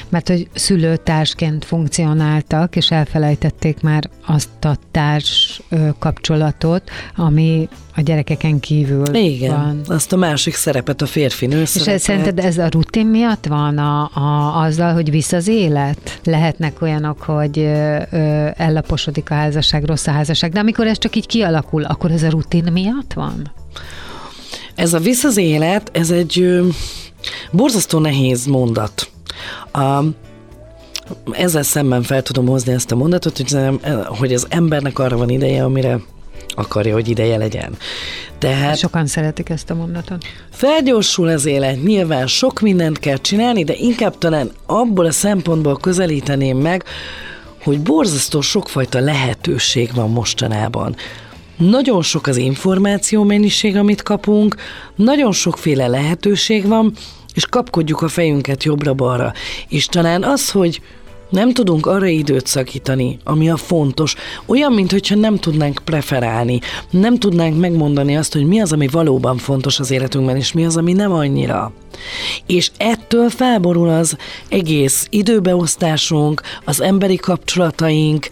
Mert 0.09 0.29
hogy 0.29 0.49
szülőtársként 0.55 1.65
funkcionáltak, 1.65 2.77
és 2.77 2.91
elfelejtették 2.91 3.81
már 3.81 4.11
azt 4.27 4.65
a 4.65 4.77
társ 4.91 5.63
kapcsolatot, 5.99 6.91
ami 7.17 7.69
a 7.97 8.01
gyerekeken 8.01 8.61
kívül 8.61 9.15
Igen, 9.15 9.51
van. 9.51 9.81
azt 9.87 10.13
a 10.13 10.17
másik 10.17 10.55
szerepet, 10.55 11.03
a 11.03 11.07
férfi-nő 11.07 11.61
És 11.61 11.69
szerepet. 11.69 12.01
szerinted 12.01 12.39
ez 12.39 12.59
a 12.59 12.69
rutin 12.71 13.07
miatt 13.07 13.47
van 13.47 13.79
a, 13.79 14.11
a, 14.15 14.61
azzal, 14.63 14.93
hogy 14.93 15.11
visz 15.11 15.33
az 15.33 15.49
élet? 15.49 16.21
Lehetnek 16.25 16.83
olyanok, 16.83 17.23
hogy 17.23 17.59
ö, 17.59 17.97
ö, 18.11 18.49
ellaposodik 18.57 19.31
a 19.31 19.35
házasság, 19.35 19.85
rossz 19.85 20.07
a 20.07 20.11
házasság, 20.11 20.53
de 20.53 20.61
amikor 20.61 20.87
ez 20.87 20.99
csak 20.99 21.17
így 21.17 21.27
kialakul, 21.27 21.85
akkor 21.85 22.11
ez 22.11 22.23
a 22.23 22.29
rutin 22.31 22.73
miatt 22.73 23.13
van? 23.13 23.53
Ez 24.75 24.95
a 24.95 24.99
visz 24.99 25.25
az 25.25 25.37
élet, 25.37 25.91
ez 25.93 26.11
egy 26.11 26.41
ö, 26.41 26.67
borzasztó 27.51 27.99
nehéz 27.99 28.47
mondat. 28.47 29.11
A, 29.73 30.02
ezzel 31.30 31.62
szemben 31.62 32.02
fel 32.02 32.23
tudom 32.23 32.47
hozni 32.47 32.73
ezt 32.73 32.90
a 32.92 32.97
mondatot, 32.97 33.37
hogy, 33.37 33.47
az 33.47 33.54
em- 33.54 34.07
hogy 34.07 34.35
az 34.35 34.47
embernek 34.49 34.99
arra 34.99 35.16
van 35.16 35.28
ideje, 35.28 35.64
amire 35.64 36.00
akarja, 36.54 36.92
hogy 36.92 37.09
ideje 37.09 37.37
legyen. 37.37 37.76
Tehát 38.38 38.78
Sokan 38.78 39.07
szeretik 39.07 39.49
ezt 39.49 39.71
a 39.71 39.75
mondatot. 39.75 40.25
Felgyorsul 40.50 41.28
az 41.28 41.47
élet, 41.47 41.83
nyilván 41.83 42.26
sok 42.26 42.61
mindent 42.61 42.99
kell 42.99 43.16
csinálni, 43.16 43.64
de 43.64 43.75
inkább 43.75 44.18
talán 44.18 44.50
abból 44.66 45.07
a 45.07 45.11
szempontból 45.11 45.76
közelíteném 45.76 46.59
meg, 46.59 46.85
hogy 47.62 47.80
borzasztó 47.80 48.40
sokfajta 48.40 49.00
lehetőség 49.00 49.90
van 49.95 50.11
mostanában. 50.11 50.97
Nagyon 51.57 52.02
sok 52.02 52.26
az 52.26 52.37
információ 52.37 53.23
mennyiség, 53.23 53.76
amit 53.76 54.02
kapunk, 54.02 54.57
nagyon 54.95 55.33
sokféle 55.33 55.87
lehetőség 55.87 56.66
van, 56.66 56.92
és 57.35 57.47
kapkodjuk 57.47 58.02
a 58.02 58.08
fejünket 58.08 58.64
jobbra-balra. 58.64 59.32
És 59.68 59.87
talán 59.87 60.23
az, 60.23 60.50
hogy 60.50 60.80
nem 61.30 61.52
tudunk 61.52 61.87
arra 61.87 62.06
időt 62.06 62.47
szakítani, 62.47 63.18
ami 63.25 63.50
a 63.50 63.56
fontos, 63.56 64.14
olyan, 64.47 64.73
mintha 64.73 65.14
nem 65.14 65.37
tudnánk 65.37 65.80
preferálni, 65.85 66.61
nem 66.90 67.18
tudnánk 67.18 67.58
megmondani 67.58 68.16
azt, 68.16 68.32
hogy 68.32 68.47
mi 68.47 68.61
az, 68.61 68.73
ami 68.73 68.87
valóban 68.87 69.37
fontos 69.37 69.78
az 69.78 69.90
életünkben, 69.90 70.37
és 70.37 70.52
mi 70.52 70.64
az, 70.64 70.76
ami 70.76 70.92
nem 70.92 71.12
annyira. 71.12 71.73
És 72.47 72.70
ettől 72.76 73.28
felborul 73.28 73.88
az 73.88 74.16
egész 74.49 75.06
időbeosztásunk, 75.11 76.42
az 76.64 76.80
emberi 76.80 77.16
kapcsolataink, 77.16 78.28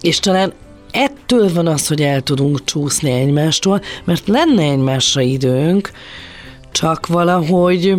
és 0.00 0.18
talán 0.18 0.52
ettől 0.90 1.52
van 1.52 1.66
az, 1.66 1.86
hogy 1.86 2.02
el 2.02 2.20
tudunk 2.20 2.64
csúszni 2.64 3.10
egymástól, 3.10 3.80
mert 4.04 4.28
lenne 4.28 4.62
egymásra 4.62 5.20
időnk, 5.20 5.90
csak 6.72 7.06
valahogy 7.06 7.96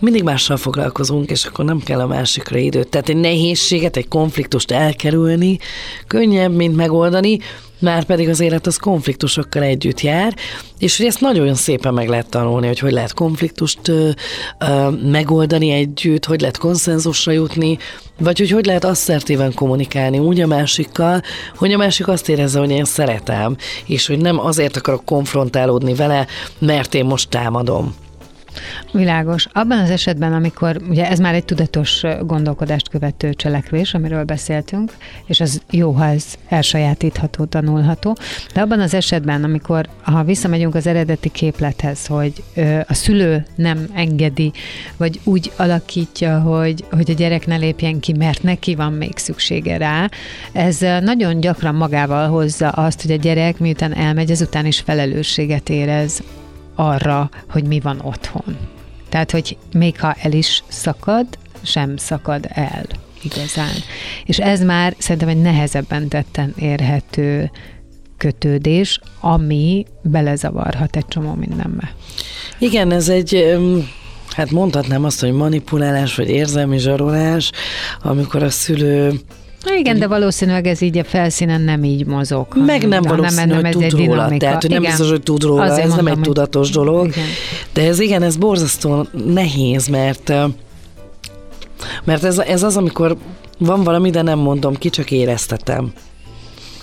mindig 0.00 0.22
mással 0.22 0.56
foglalkozunk, 0.56 1.30
és 1.30 1.44
akkor 1.44 1.64
nem 1.64 1.78
kell 1.78 2.00
a 2.00 2.06
másikra 2.06 2.58
időt. 2.58 2.88
Tehát 2.88 3.08
egy 3.08 3.16
nehézséget, 3.16 3.96
egy 3.96 4.08
konfliktust 4.08 4.70
elkerülni 4.70 5.58
könnyebb, 6.06 6.54
mint 6.54 6.76
megoldani, 6.76 7.38
már 7.80 8.04
pedig 8.04 8.28
az 8.28 8.40
élet 8.40 8.66
az 8.66 8.76
konfliktusokkal 8.76 9.62
együtt 9.62 10.00
jár, 10.00 10.34
és 10.78 10.96
hogy 10.96 11.06
ezt 11.06 11.20
nagyon 11.20 11.54
szépen 11.54 11.94
meg 11.94 12.08
lehet 12.08 12.28
tanulni, 12.28 12.66
hogy 12.66 12.78
hogy 12.78 12.92
lehet 12.92 13.14
konfliktust 13.14 13.88
ö, 13.88 14.10
ö, 14.58 14.90
megoldani 14.90 15.70
együtt, 15.70 16.24
hogy 16.24 16.40
lehet 16.40 16.58
konszenzusra 16.58 17.32
jutni, 17.32 17.78
vagy 18.18 18.38
hogy 18.38 18.50
hogy 18.50 18.66
lehet 18.66 18.84
asszertíven 18.84 19.54
kommunikálni 19.54 20.18
úgy 20.18 20.40
a 20.40 20.46
másikkal, 20.46 21.22
hogy 21.56 21.72
a 21.72 21.76
másik 21.76 22.08
azt 22.08 22.28
érezze, 22.28 22.58
hogy 22.58 22.70
én 22.70 22.84
szeretem, 22.84 23.56
és 23.86 24.06
hogy 24.06 24.18
nem 24.18 24.38
azért 24.40 24.76
akarok 24.76 25.04
konfrontálódni 25.04 25.94
vele, 25.94 26.26
mert 26.58 26.94
én 26.94 27.04
most 27.04 27.28
támadom. 27.28 27.94
Világos. 28.92 29.46
Abban 29.52 29.78
az 29.78 29.90
esetben, 29.90 30.32
amikor, 30.32 30.80
ugye 30.88 31.08
ez 31.08 31.18
már 31.18 31.34
egy 31.34 31.44
tudatos 31.44 32.02
gondolkodást 32.20 32.88
követő 32.88 33.34
cselekvés, 33.34 33.94
amiről 33.94 34.24
beszéltünk, 34.24 34.92
és 35.26 35.40
az 35.40 35.62
jó, 35.70 35.90
ha 35.90 36.04
ez 36.04 36.24
elsajátítható, 36.48 37.44
tanulható, 37.44 38.16
de 38.54 38.60
abban 38.60 38.80
az 38.80 38.94
esetben, 38.94 39.44
amikor, 39.44 39.88
ha 40.02 40.24
visszamegyünk 40.24 40.74
az 40.74 40.86
eredeti 40.86 41.30
képlethez, 41.30 42.06
hogy 42.06 42.32
ö, 42.54 42.78
a 42.88 42.94
szülő 42.94 43.46
nem 43.54 43.86
engedi, 43.94 44.52
vagy 44.96 45.20
úgy 45.24 45.52
alakítja, 45.56 46.40
hogy, 46.40 46.84
hogy 46.90 47.10
a 47.10 47.14
gyerek 47.14 47.46
ne 47.46 47.56
lépjen 47.56 48.00
ki, 48.00 48.12
mert 48.12 48.42
neki 48.42 48.74
van 48.74 48.92
még 48.92 49.16
szüksége 49.16 49.76
rá, 49.76 50.08
ez 50.52 50.78
nagyon 51.00 51.40
gyakran 51.40 51.74
magával 51.74 52.28
hozza 52.28 52.68
azt, 52.68 53.02
hogy 53.02 53.10
a 53.10 53.16
gyerek 53.16 53.58
miután 53.58 53.94
elmegy, 53.94 54.30
ezután 54.30 54.66
is 54.66 54.80
felelősséget 54.80 55.68
érez 55.68 56.22
arra, 56.74 57.30
hogy 57.50 57.64
mi 57.64 57.80
van 57.80 58.00
otthon. 58.02 58.77
Tehát, 59.08 59.30
hogy 59.30 59.56
még 59.72 60.00
ha 60.00 60.12
el 60.12 60.32
is 60.32 60.62
szakad, 60.68 61.26
sem 61.62 61.96
szakad 61.96 62.46
el 62.48 62.86
igazán. 63.22 63.74
És 64.24 64.38
ez 64.38 64.60
már 64.62 64.94
szerintem 64.98 65.28
egy 65.28 65.40
nehezebben 65.40 66.08
tetten 66.08 66.54
érhető 66.58 67.50
kötődés, 68.16 69.00
ami 69.20 69.86
belezavarhat 70.02 70.96
egy 70.96 71.06
csomó 71.06 71.34
mindenbe. 71.34 71.94
Igen, 72.58 72.92
ez 72.92 73.08
egy, 73.08 73.58
hát 74.30 74.50
mondhatnám 74.50 75.04
azt, 75.04 75.20
hogy 75.20 75.32
manipulálás, 75.32 76.14
vagy 76.14 76.28
érzelmi 76.28 76.78
zsarolás, 76.78 77.50
amikor 78.02 78.42
a 78.42 78.50
szülő 78.50 79.12
Na 79.64 79.74
igen, 79.74 79.98
de 79.98 80.06
valószínűleg 80.06 80.66
ez 80.66 80.80
így 80.80 80.98
a 80.98 81.04
felszínen 81.04 81.60
nem 81.60 81.84
így 81.84 82.06
mozog. 82.06 82.46
meg 82.66 82.88
nem 82.88 83.02
valószínű, 83.02 83.52
hanem 83.52 83.72
hogy 83.72 83.76
ez 83.76 83.82
egy 83.82 83.88
tud 83.90 84.06
róla. 84.06 84.36
Tehát, 84.36 84.60
hogy 84.62 84.70
nem 84.70 84.80
Igen. 84.82 84.90
biztos, 84.90 85.10
hogy 85.10 85.22
tud 85.22 85.42
róla, 85.42 85.62
Azért 85.62 85.78
ez 85.78 85.86
nem 85.86 85.94
mondom, 85.94 86.06
egy 86.06 86.14
hogy- 86.14 86.26
tudatos 86.26 86.70
dolog. 86.70 87.06
Igen. 87.06 87.24
De 87.72 87.82
ez 87.86 88.00
igen, 88.00 88.22
ez 88.22 88.36
borzasztó 88.36 89.06
nehéz, 89.26 89.86
mert 89.86 90.32
mert 92.04 92.24
ez, 92.24 92.38
ez 92.38 92.62
az, 92.62 92.76
amikor 92.76 93.16
van 93.58 93.82
valami, 93.84 94.10
de 94.10 94.22
nem 94.22 94.38
mondom 94.38 94.74
ki, 94.74 94.88
csak 94.90 95.10
éreztetem. 95.10 95.92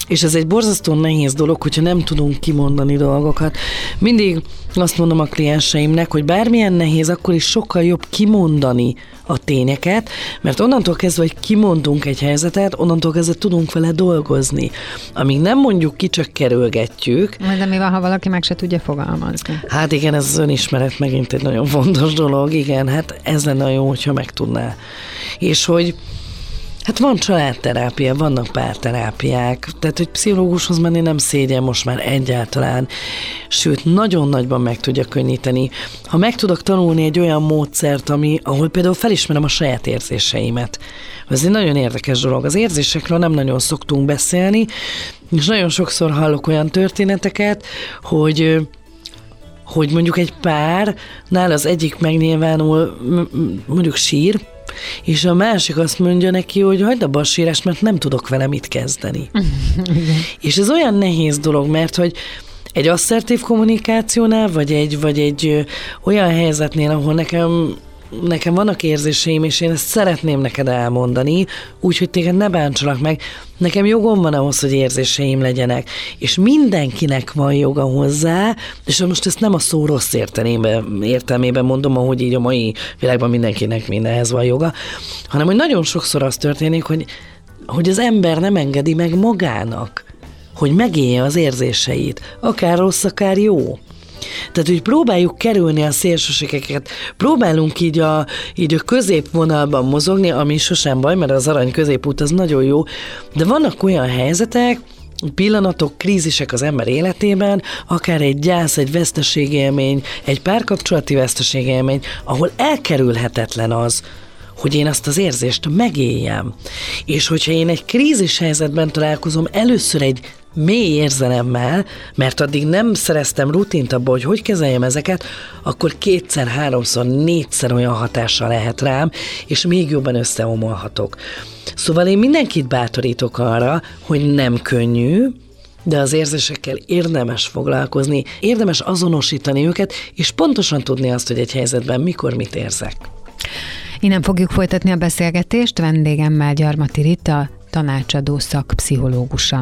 És 0.08 0.24
ez 0.24 0.36
egy 0.36 0.48
borzasztó 0.48 0.94
nehéz 0.94 1.34
dolog, 1.34 1.62
hogyha 1.62 1.82
nem 1.82 2.04
tudunk 2.04 2.40
kimondani 2.40 2.98
dolgokat. 2.98 3.58
Mindig 4.00 4.42
azt 4.74 4.98
mondom 4.98 5.20
a 5.20 5.26
klienseimnek, 5.26 6.12
hogy 6.12 6.26
bármilyen 6.26 6.74
nehéz, 6.74 7.10
akkor 7.10 7.34
is 7.34 7.46
sokkal 7.46 7.84
jobb 7.84 8.06
kimondani 8.10 8.96
a 9.26 9.38
tényeket, 9.38 10.10
mert 10.42 10.60
onnantól 10.60 10.96
kezdve, 10.96 11.22
hogy 11.22 11.40
kimondunk 11.40 12.06
egy 12.06 12.20
helyzetet, 12.20 12.80
onnantól 12.80 13.12
kezdve 13.12 13.34
tudunk 13.34 13.72
vele 13.72 13.92
dolgozni. 13.92 14.72
Amíg 15.14 15.42
nem 15.42 15.60
mondjuk 15.60 15.98
ki, 15.98 16.08
csak 16.08 16.28
kerülgetjük, 16.34 17.36
De 17.36 17.66
mi 17.66 17.78
van, 17.78 17.92
ha 17.92 18.02
valaki 18.02 18.30
meg 18.30 18.44
se 18.44 18.56
tudja 18.56 18.80
fogalmazni? 18.80 19.60
Hát 19.68 19.92
igen, 19.92 20.14
ez 20.14 20.26
az 20.26 20.38
önismeret 20.38 21.00
megint 21.00 21.34
egy 21.34 21.44
nagyon 21.44 21.66
fontos 21.66 22.14
dolog, 22.14 22.54
igen, 22.54 22.88
hát 22.88 23.20
ez 23.24 23.46
lenne 23.46 23.72
jó, 23.72 23.88
hogyha 23.88 24.14
megtudná. 24.14 24.76
És 25.40 25.66
hogy 25.66 25.96
Hát 26.86 27.00
van 27.00 27.16
családterápia, 27.16 28.16
vannak 28.16 28.48
párterápiák, 28.48 29.68
tehát 29.80 29.98
hogy 29.98 30.10
pszichológushoz 30.10 30.78
menni 30.78 31.00
nem 31.00 31.18
szégyen 31.18 31.64
most 31.64 31.86
már 31.86 32.08
egyáltalán, 32.08 32.88
sőt, 33.48 33.86
nagyon 33.86 34.30
nagyban 34.30 34.62
meg 34.62 34.80
tudja 34.80 35.06
könnyíteni. 35.06 35.70
Ha 36.04 36.18
meg 36.18 36.36
tudok 36.36 36.62
tanulni 36.62 37.04
egy 37.04 37.20
olyan 37.20 37.42
módszert, 37.42 38.10
ami, 38.10 38.40
ahol 38.44 38.70
például 38.70 38.94
felismerem 38.94 39.44
a 39.44 39.48
saját 39.48 39.88
érzéseimet. 39.88 40.80
Ez 41.30 41.44
egy 41.44 41.52
nagyon 41.52 41.76
érdekes 41.76 42.22
dolog. 42.22 42.46
Az 42.46 42.56
érzésekről 42.56 43.18
nem 43.18 43.32
nagyon 43.32 43.60
szoktunk 43.60 44.06
beszélni, 44.06 44.66
és 45.32 45.46
nagyon 45.46 45.70
sokszor 45.70 46.12
hallok 46.12 46.48
olyan 46.48 46.70
történeteket, 46.70 47.66
hogy 48.02 48.68
hogy 49.66 49.92
mondjuk 49.92 50.18
egy 50.18 50.34
párnál 50.42 51.52
az 51.52 51.66
egyik 51.66 51.98
megnyilvánul, 51.98 52.98
mondjuk 53.66 53.96
sír, 53.96 54.40
és 55.04 55.26
a 55.26 55.34
másik 55.34 55.78
azt 55.78 56.00
mondja 56.00 56.32
neki, 56.32 56.62
hogy 56.62 56.82
hagyd 56.82 57.08
a 57.12 57.24
sírás, 57.24 57.62
mert 57.62 57.82
nem 57.82 57.98
tudok 57.98 58.28
vele 58.30 58.48
mit 58.48 58.68
kezdeni. 58.68 59.30
és 60.42 60.58
ez 60.58 60.70
olyan 60.70 60.94
nehéz 60.94 61.40
dolog, 61.40 61.68
mert 61.68 61.96
hogy 61.96 62.14
egy 62.74 62.88
asszertív 62.88 63.42
kommunikációnál, 63.42 64.52
vagy 64.52 64.72
egy, 64.72 65.00
vagy 65.00 65.20
egy 65.20 65.48
ö, 65.48 65.60
olyan 66.04 66.30
helyzetnél, 66.30 66.92
ahol 66.92 67.14
nekem 67.14 67.76
nekem 68.24 68.54
vannak 68.54 68.84
érzéseim, 68.84 69.44
és 69.44 69.62
én 69.62 69.72
ezt 69.72 69.88
szeretném 69.88 70.40
neked 70.40 70.68
elmondani, 70.68 71.46
úgyhogy 71.80 72.10
téged 72.10 72.36
ne 72.36 72.50
bántsalak 72.50 73.00
meg. 73.00 73.22
Nekem 73.58 73.86
jogom 73.86 74.22
van 74.22 74.34
ahhoz, 74.34 74.60
hogy 74.60 74.74
érzéseim 74.74 75.42
legyenek, 75.42 75.90
és 76.18 76.36
mindenkinek 76.36 77.34
van 77.34 77.54
joga 77.54 77.84
hozzá, 77.84 78.56
és 78.86 79.04
most 79.04 79.26
ezt 79.26 79.40
nem 79.40 79.54
a 79.54 79.60
szó 79.60 79.86
rossz 79.86 80.14
értelmében, 80.14 81.00
értelmében 81.04 81.66
mondom, 81.66 81.98
ahogy 81.98 82.22
így 82.22 82.34
a 82.34 82.40
mai 82.40 82.74
világban 83.00 83.30
mindenkinek 83.30 83.88
mindenhez 83.88 84.32
van 84.32 84.44
joga, 84.44 84.74
hanem 85.28 85.46
hogy 85.46 85.56
nagyon 85.56 85.84
sokszor 85.84 86.24
az 86.24 86.38
történik, 86.38 86.84
hogy, 86.84 87.06
hogy 87.66 87.90
az 87.90 88.00
ember 88.00 88.40
nem 88.40 88.56
engedi 88.56 88.94
meg 88.94 89.16
magának, 89.16 90.06
hogy 90.56 90.72
megélje 90.72 91.24
az 91.24 91.36
érzéseit, 91.36 92.38
akár 92.40 92.78
rossz, 92.78 93.04
akár 93.04 93.38
jó. 93.38 93.78
Tehát, 94.52 94.70
hogy 94.70 94.82
próbáljuk 94.82 95.38
kerülni 95.38 95.84
a 95.84 95.92
szélsőségeket, 95.92 96.90
próbálunk 97.18 97.80
így 97.80 98.00
a, 98.00 98.26
így 98.56 98.74
a 98.74 98.80
középvonalban 98.80 99.86
mozogni, 99.86 100.32
ami 100.32 100.58
sosem 100.58 101.02
baj, 101.02 101.16
mert 101.16 101.32
az 101.32 101.48
arany 101.48 101.72
középút 101.72 102.22
az 102.22 102.30
nagyon 102.30 102.64
jó, 102.64 102.84
de 103.34 103.46
vannak 103.46 103.84
olyan 103.84 104.08
helyzetek, 104.10 104.80
pillanatok, 105.36 105.98
krízisek 105.98 106.54
az 106.54 106.62
ember 106.62 106.88
életében, 106.88 107.62
akár 107.88 108.22
egy 108.22 108.40
gyász, 108.40 108.78
egy 108.78 108.92
veszteségélmény, 108.92 110.04
egy 110.24 110.42
párkapcsolati 110.42 111.16
veszteségélmény, 111.16 112.00
ahol 112.24 112.52
elkerülhetetlen 112.56 113.72
az, 113.72 114.04
hogy 114.58 114.76
én 114.76 114.88
azt 114.88 115.08
az 115.08 115.18
érzést 115.18 115.68
megéljem. 115.70 116.54
És 117.06 117.28
hogyha 117.28 117.52
én 117.52 117.70
egy 117.70 117.86
krízis 117.86 118.38
helyzetben 118.38 118.92
találkozom 118.92 119.48
először 119.52 120.02
egy 120.02 120.20
mély 120.56 120.94
érzelemmel, 120.94 121.86
mert 122.16 122.40
addig 122.40 122.68
nem 122.68 122.94
szereztem 122.94 123.52
rutint 123.52 123.94
abba, 123.94 124.12
hogy 124.12 124.24
hogy 124.24 124.42
kezeljem 124.42 124.84
ezeket, 124.84 125.24
akkor 125.64 125.98
kétszer, 125.98 126.48
háromszor, 126.48 127.06
négyszer 127.06 127.72
olyan 127.72 127.94
hatással 127.94 128.48
lehet 128.48 128.82
rám, 128.82 129.12
és 129.48 129.66
még 129.66 129.90
jobban 129.90 130.16
összeomolhatok. 130.16 131.16
Szóval 131.76 132.08
én 132.08 132.18
mindenkit 132.18 132.68
bátorítok 132.68 133.38
arra, 133.38 133.82
hogy 134.02 134.34
nem 134.34 134.62
könnyű, 134.62 135.28
de 135.84 136.00
az 136.00 136.14
érzésekkel 136.14 136.76
érdemes 136.86 137.48
foglalkozni, 137.48 138.24
érdemes 138.40 138.80
azonosítani 138.80 139.68
őket, 139.68 139.94
és 140.16 140.32
pontosan 140.32 140.82
tudni 140.82 141.12
azt, 141.12 141.28
hogy 141.28 141.40
egy 141.40 141.52
helyzetben 141.52 142.02
mikor 142.02 142.34
mit 142.34 142.56
érzek. 142.56 142.96
Innen 144.00 144.22
fogjuk 144.22 144.52
folytatni 144.52 144.92
a 144.92 144.96
beszélgetést 144.96 145.80
vendégemmel 145.80 146.54
Gyarmati 146.54 147.02
Rita, 147.02 147.50
tanácsadó 147.70 148.40
szakpszichológusa. 148.40 149.62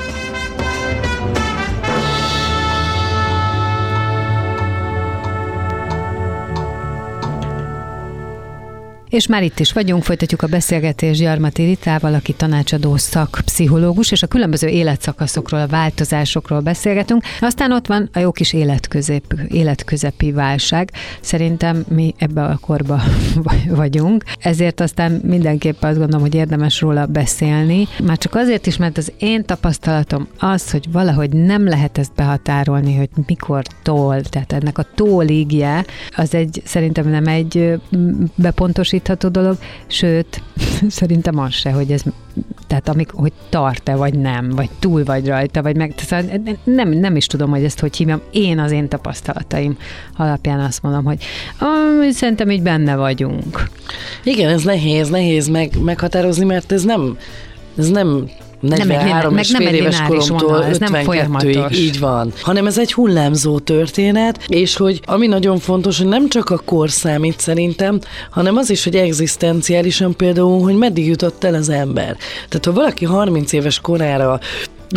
És 9.11 9.27
már 9.27 9.43
itt 9.43 9.59
is 9.59 9.73
vagyunk, 9.73 10.03
folytatjuk 10.03 10.41
a 10.41 10.47
beszélgetést 10.47 11.21
Gyarmati 11.21 11.63
Ritával, 11.63 12.13
aki 12.13 12.33
tanácsadó 12.33 12.97
szakpszichológus, 12.97 14.11
és 14.11 14.23
a 14.23 14.27
különböző 14.27 14.67
életszakaszokról, 14.67 15.61
a 15.61 15.67
változásokról 15.67 16.59
beszélgetünk. 16.59 17.23
Aztán 17.39 17.71
ott 17.71 17.87
van 17.87 18.09
a 18.13 18.19
jó 18.19 18.31
kis 18.31 18.53
életközép, 18.53 19.35
életközepi 19.47 20.31
válság. 20.31 20.91
Szerintem 21.21 21.83
mi 21.87 22.13
ebbe 22.17 22.43
a 22.43 22.57
korba 22.61 23.01
vagyunk, 23.81 24.23
ezért 24.39 24.79
aztán 24.79 25.11
mindenképp 25.11 25.81
azt 25.81 25.97
gondolom, 25.97 26.21
hogy 26.21 26.35
érdemes 26.35 26.81
róla 26.81 27.05
beszélni. 27.05 27.87
Már 28.03 28.17
csak 28.17 28.35
azért 28.35 28.67
is, 28.67 28.77
mert 28.77 28.97
az 28.97 29.11
én 29.17 29.45
tapasztalatom 29.45 30.27
az, 30.39 30.71
hogy 30.71 30.91
valahogy 30.91 31.29
nem 31.29 31.67
lehet 31.67 31.97
ezt 31.97 32.13
behatárolni, 32.15 32.95
hogy 32.95 33.09
mikor 33.25 33.63
tol, 33.81 34.21
tehát 34.21 34.53
ennek 34.53 34.77
a 34.77 34.85
tóligje, 34.95 35.85
az 36.15 36.33
egy, 36.33 36.61
szerintem 36.65 37.09
nem 37.09 37.27
egy 37.27 37.79
bepontosít 38.35 38.99
javítható 39.01 39.29
dolog, 39.29 39.57
sőt, 39.87 40.41
szerintem 40.89 41.39
az 41.39 41.53
se, 41.53 41.71
hogy 41.71 41.91
ez, 41.91 42.03
tehát 42.67 42.89
amik, 42.89 43.11
hogy 43.11 43.31
tart-e, 43.49 43.95
vagy 43.95 44.19
nem, 44.19 44.49
vagy 44.49 44.69
túl 44.79 45.03
vagy 45.03 45.27
rajta, 45.27 45.61
vagy 45.61 45.75
meg, 45.75 45.95
tehát 45.95 46.39
nem, 46.63 46.89
nem 46.89 47.15
is 47.15 47.27
tudom, 47.27 47.49
hogy 47.49 47.63
ezt 47.63 47.79
hogy 47.79 47.95
hívjam. 47.95 48.21
Én 48.31 48.59
az 48.59 48.71
én 48.71 48.87
tapasztalataim 48.87 49.77
alapján 50.17 50.59
azt 50.59 50.81
mondom, 50.81 51.03
hogy 51.03 51.23
ah, 51.57 52.09
szerintem 52.09 52.49
így 52.49 52.61
benne 52.61 52.95
vagyunk. 52.95 53.69
Igen, 54.23 54.49
ez 54.49 54.63
nehéz, 54.63 55.09
nehéz 55.09 55.47
meg, 55.47 55.81
meghatározni, 55.83 56.45
mert 56.45 56.71
ez 56.71 56.83
nem, 56.83 57.17
ez 57.77 57.89
nem 57.89 58.29
43 58.61 59.33
meg, 59.33 59.43
és 59.43 59.55
fél 59.55 59.73
éves 59.73 60.01
koromtól 60.01 60.63
ez 60.63 60.77
52-ig, 60.79 61.71
így 61.71 61.99
van. 61.99 62.33
Hanem 62.41 62.67
ez 62.67 62.77
egy 62.77 62.93
hullámzó 62.93 63.59
történet, 63.59 64.45
és 64.47 64.75
hogy 64.75 65.01
ami 65.05 65.27
nagyon 65.27 65.59
fontos, 65.59 65.97
hogy 65.97 66.07
nem 66.07 66.29
csak 66.29 66.49
a 66.49 66.61
kor 66.65 66.89
számít 66.89 67.39
szerintem, 67.39 67.99
hanem 68.29 68.57
az 68.57 68.69
is, 68.69 68.83
hogy 68.83 68.95
egzisztenciálisan 68.95 70.15
például, 70.15 70.61
hogy 70.61 70.75
meddig 70.75 71.07
jutott 71.07 71.43
el 71.43 71.53
az 71.53 71.69
ember. 71.69 72.17
Tehát 72.49 72.65
ha 72.65 72.73
valaki 72.73 73.05
30 73.05 73.51
éves 73.53 73.79
korára 73.79 74.39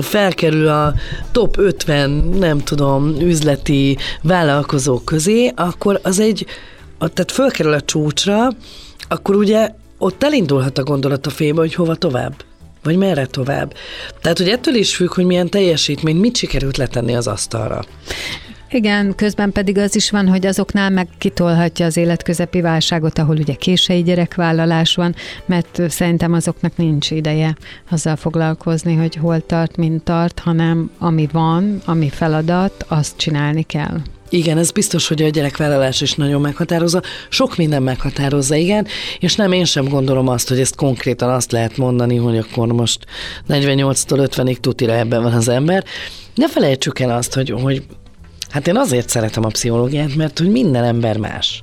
felkerül 0.02 0.68
a 0.68 0.94
top 1.32 1.58
50, 1.58 2.10
nem 2.38 2.58
tudom, 2.58 3.14
üzleti 3.20 3.96
vállalkozók 4.22 5.04
közé, 5.04 5.52
akkor 5.56 6.00
az 6.02 6.18
egy, 6.18 6.46
tehát 6.98 7.32
fölkerül 7.32 7.72
a 7.72 7.80
csúcsra, 7.80 8.48
akkor 9.08 9.36
ugye 9.36 9.70
ott 9.98 10.22
elindulhat 10.22 10.78
a 10.78 10.82
gondolat 10.82 11.26
a 11.26 11.30
fébe, 11.30 11.60
hogy 11.60 11.74
hova 11.74 11.94
tovább. 11.94 12.34
Vagy 12.84 12.96
merre 12.96 13.26
tovább? 13.26 13.74
Tehát, 14.20 14.38
hogy 14.38 14.48
ettől 14.48 14.74
is 14.74 14.96
függ, 14.96 15.14
hogy 15.14 15.24
milyen 15.24 15.50
teljesítményt, 15.50 16.20
mit 16.20 16.36
sikerült 16.36 16.76
letenni 16.76 17.14
az 17.14 17.26
asztalra. 17.26 17.84
Igen, 18.74 19.14
közben 19.14 19.52
pedig 19.52 19.78
az 19.78 19.96
is 19.96 20.10
van, 20.10 20.28
hogy 20.28 20.46
azoknál 20.46 20.90
meg 20.90 21.08
kitolhatja 21.18 21.86
az 21.86 21.96
életközepi 21.96 22.60
válságot, 22.60 23.18
ahol 23.18 23.36
ugye 23.36 23.54
késői 23.54 24.02
gyerekvállalás 24.02 24.94
van, 24.94 25.14
mert 25.46 25.80
szerintem 25.88 26.32
azoknak 26.32 26.76
nincs 26.76 27.10
ideje 27.10 27.56
azzal 27.90 28.16
foglalkozni, 28.16 28.94
hogy 28.94 29.14
hol 29.14 29.46
tart, 29.46 29.76
mint 29.76 30.02
tart, 30.02 30.38
hanem 30.38 30.90
ami 30.98 31.28
van, 31.32 31.80
ami 31.84 32.08
feladat, 32.08 32.84
azt 32.88 33.16
csinálni 33.16 33.62
kell. 33.62 34.00
Igen, 34.28 34.58
ez 34.58 34.70
biztos, 34.70 35.08
hogy 35.08 35.22
a 35.22 35.28
gyerekvállalás 35.28 36.00
is 36.00 36.14
nagyon 36.14 36.40
meghatározza. 36.40 37.02
Sok 37.28 37.56
minden 37.56 37.82
meghatározza, 37.82 38.54
igen, 38.54 38.86
és 39.18 39.34
nem 39.34 39.52
én 39.52 39.64
sem 39.64 39.88
gondolom 39.88 40.28
azt, 40.28 40.48
hogy 40.48 40.60
ezt 40.60 40.76
konkrétan 40.76 41.30
azt 41.30 41.52
lehet 41.52 41.76
mondani, 41.76 42.16
hogy 42.16 42.38
akkor 42.38 42.66
most 42.66 43.06
48-tól 43.48 44.28
50-ig 44.30 44.56
tutira 44.56 44.92
ebben 44.92 45.22
van 45.22 45.32
az 45.32 45.48
ember. 45.48 45.84
Ne 46.34 46.48
felejtsük 46.48 46.98
el 46.98 47.16
azt, 47.16 47.34
hogy, 47.34 47.50
hogy 47.50 47.82
hát 48.50 48.66
én 48.66 48.76
azért 48.76 49.08
szeretem 49.08 49.44
a 49.44 49.48
pszichológiát, 49.48 50.14
mert 50.14 50.38
hogy 50.38 50.50
minden 50.50 50.84
ember 50.84 51.16
más. 51.16 51.62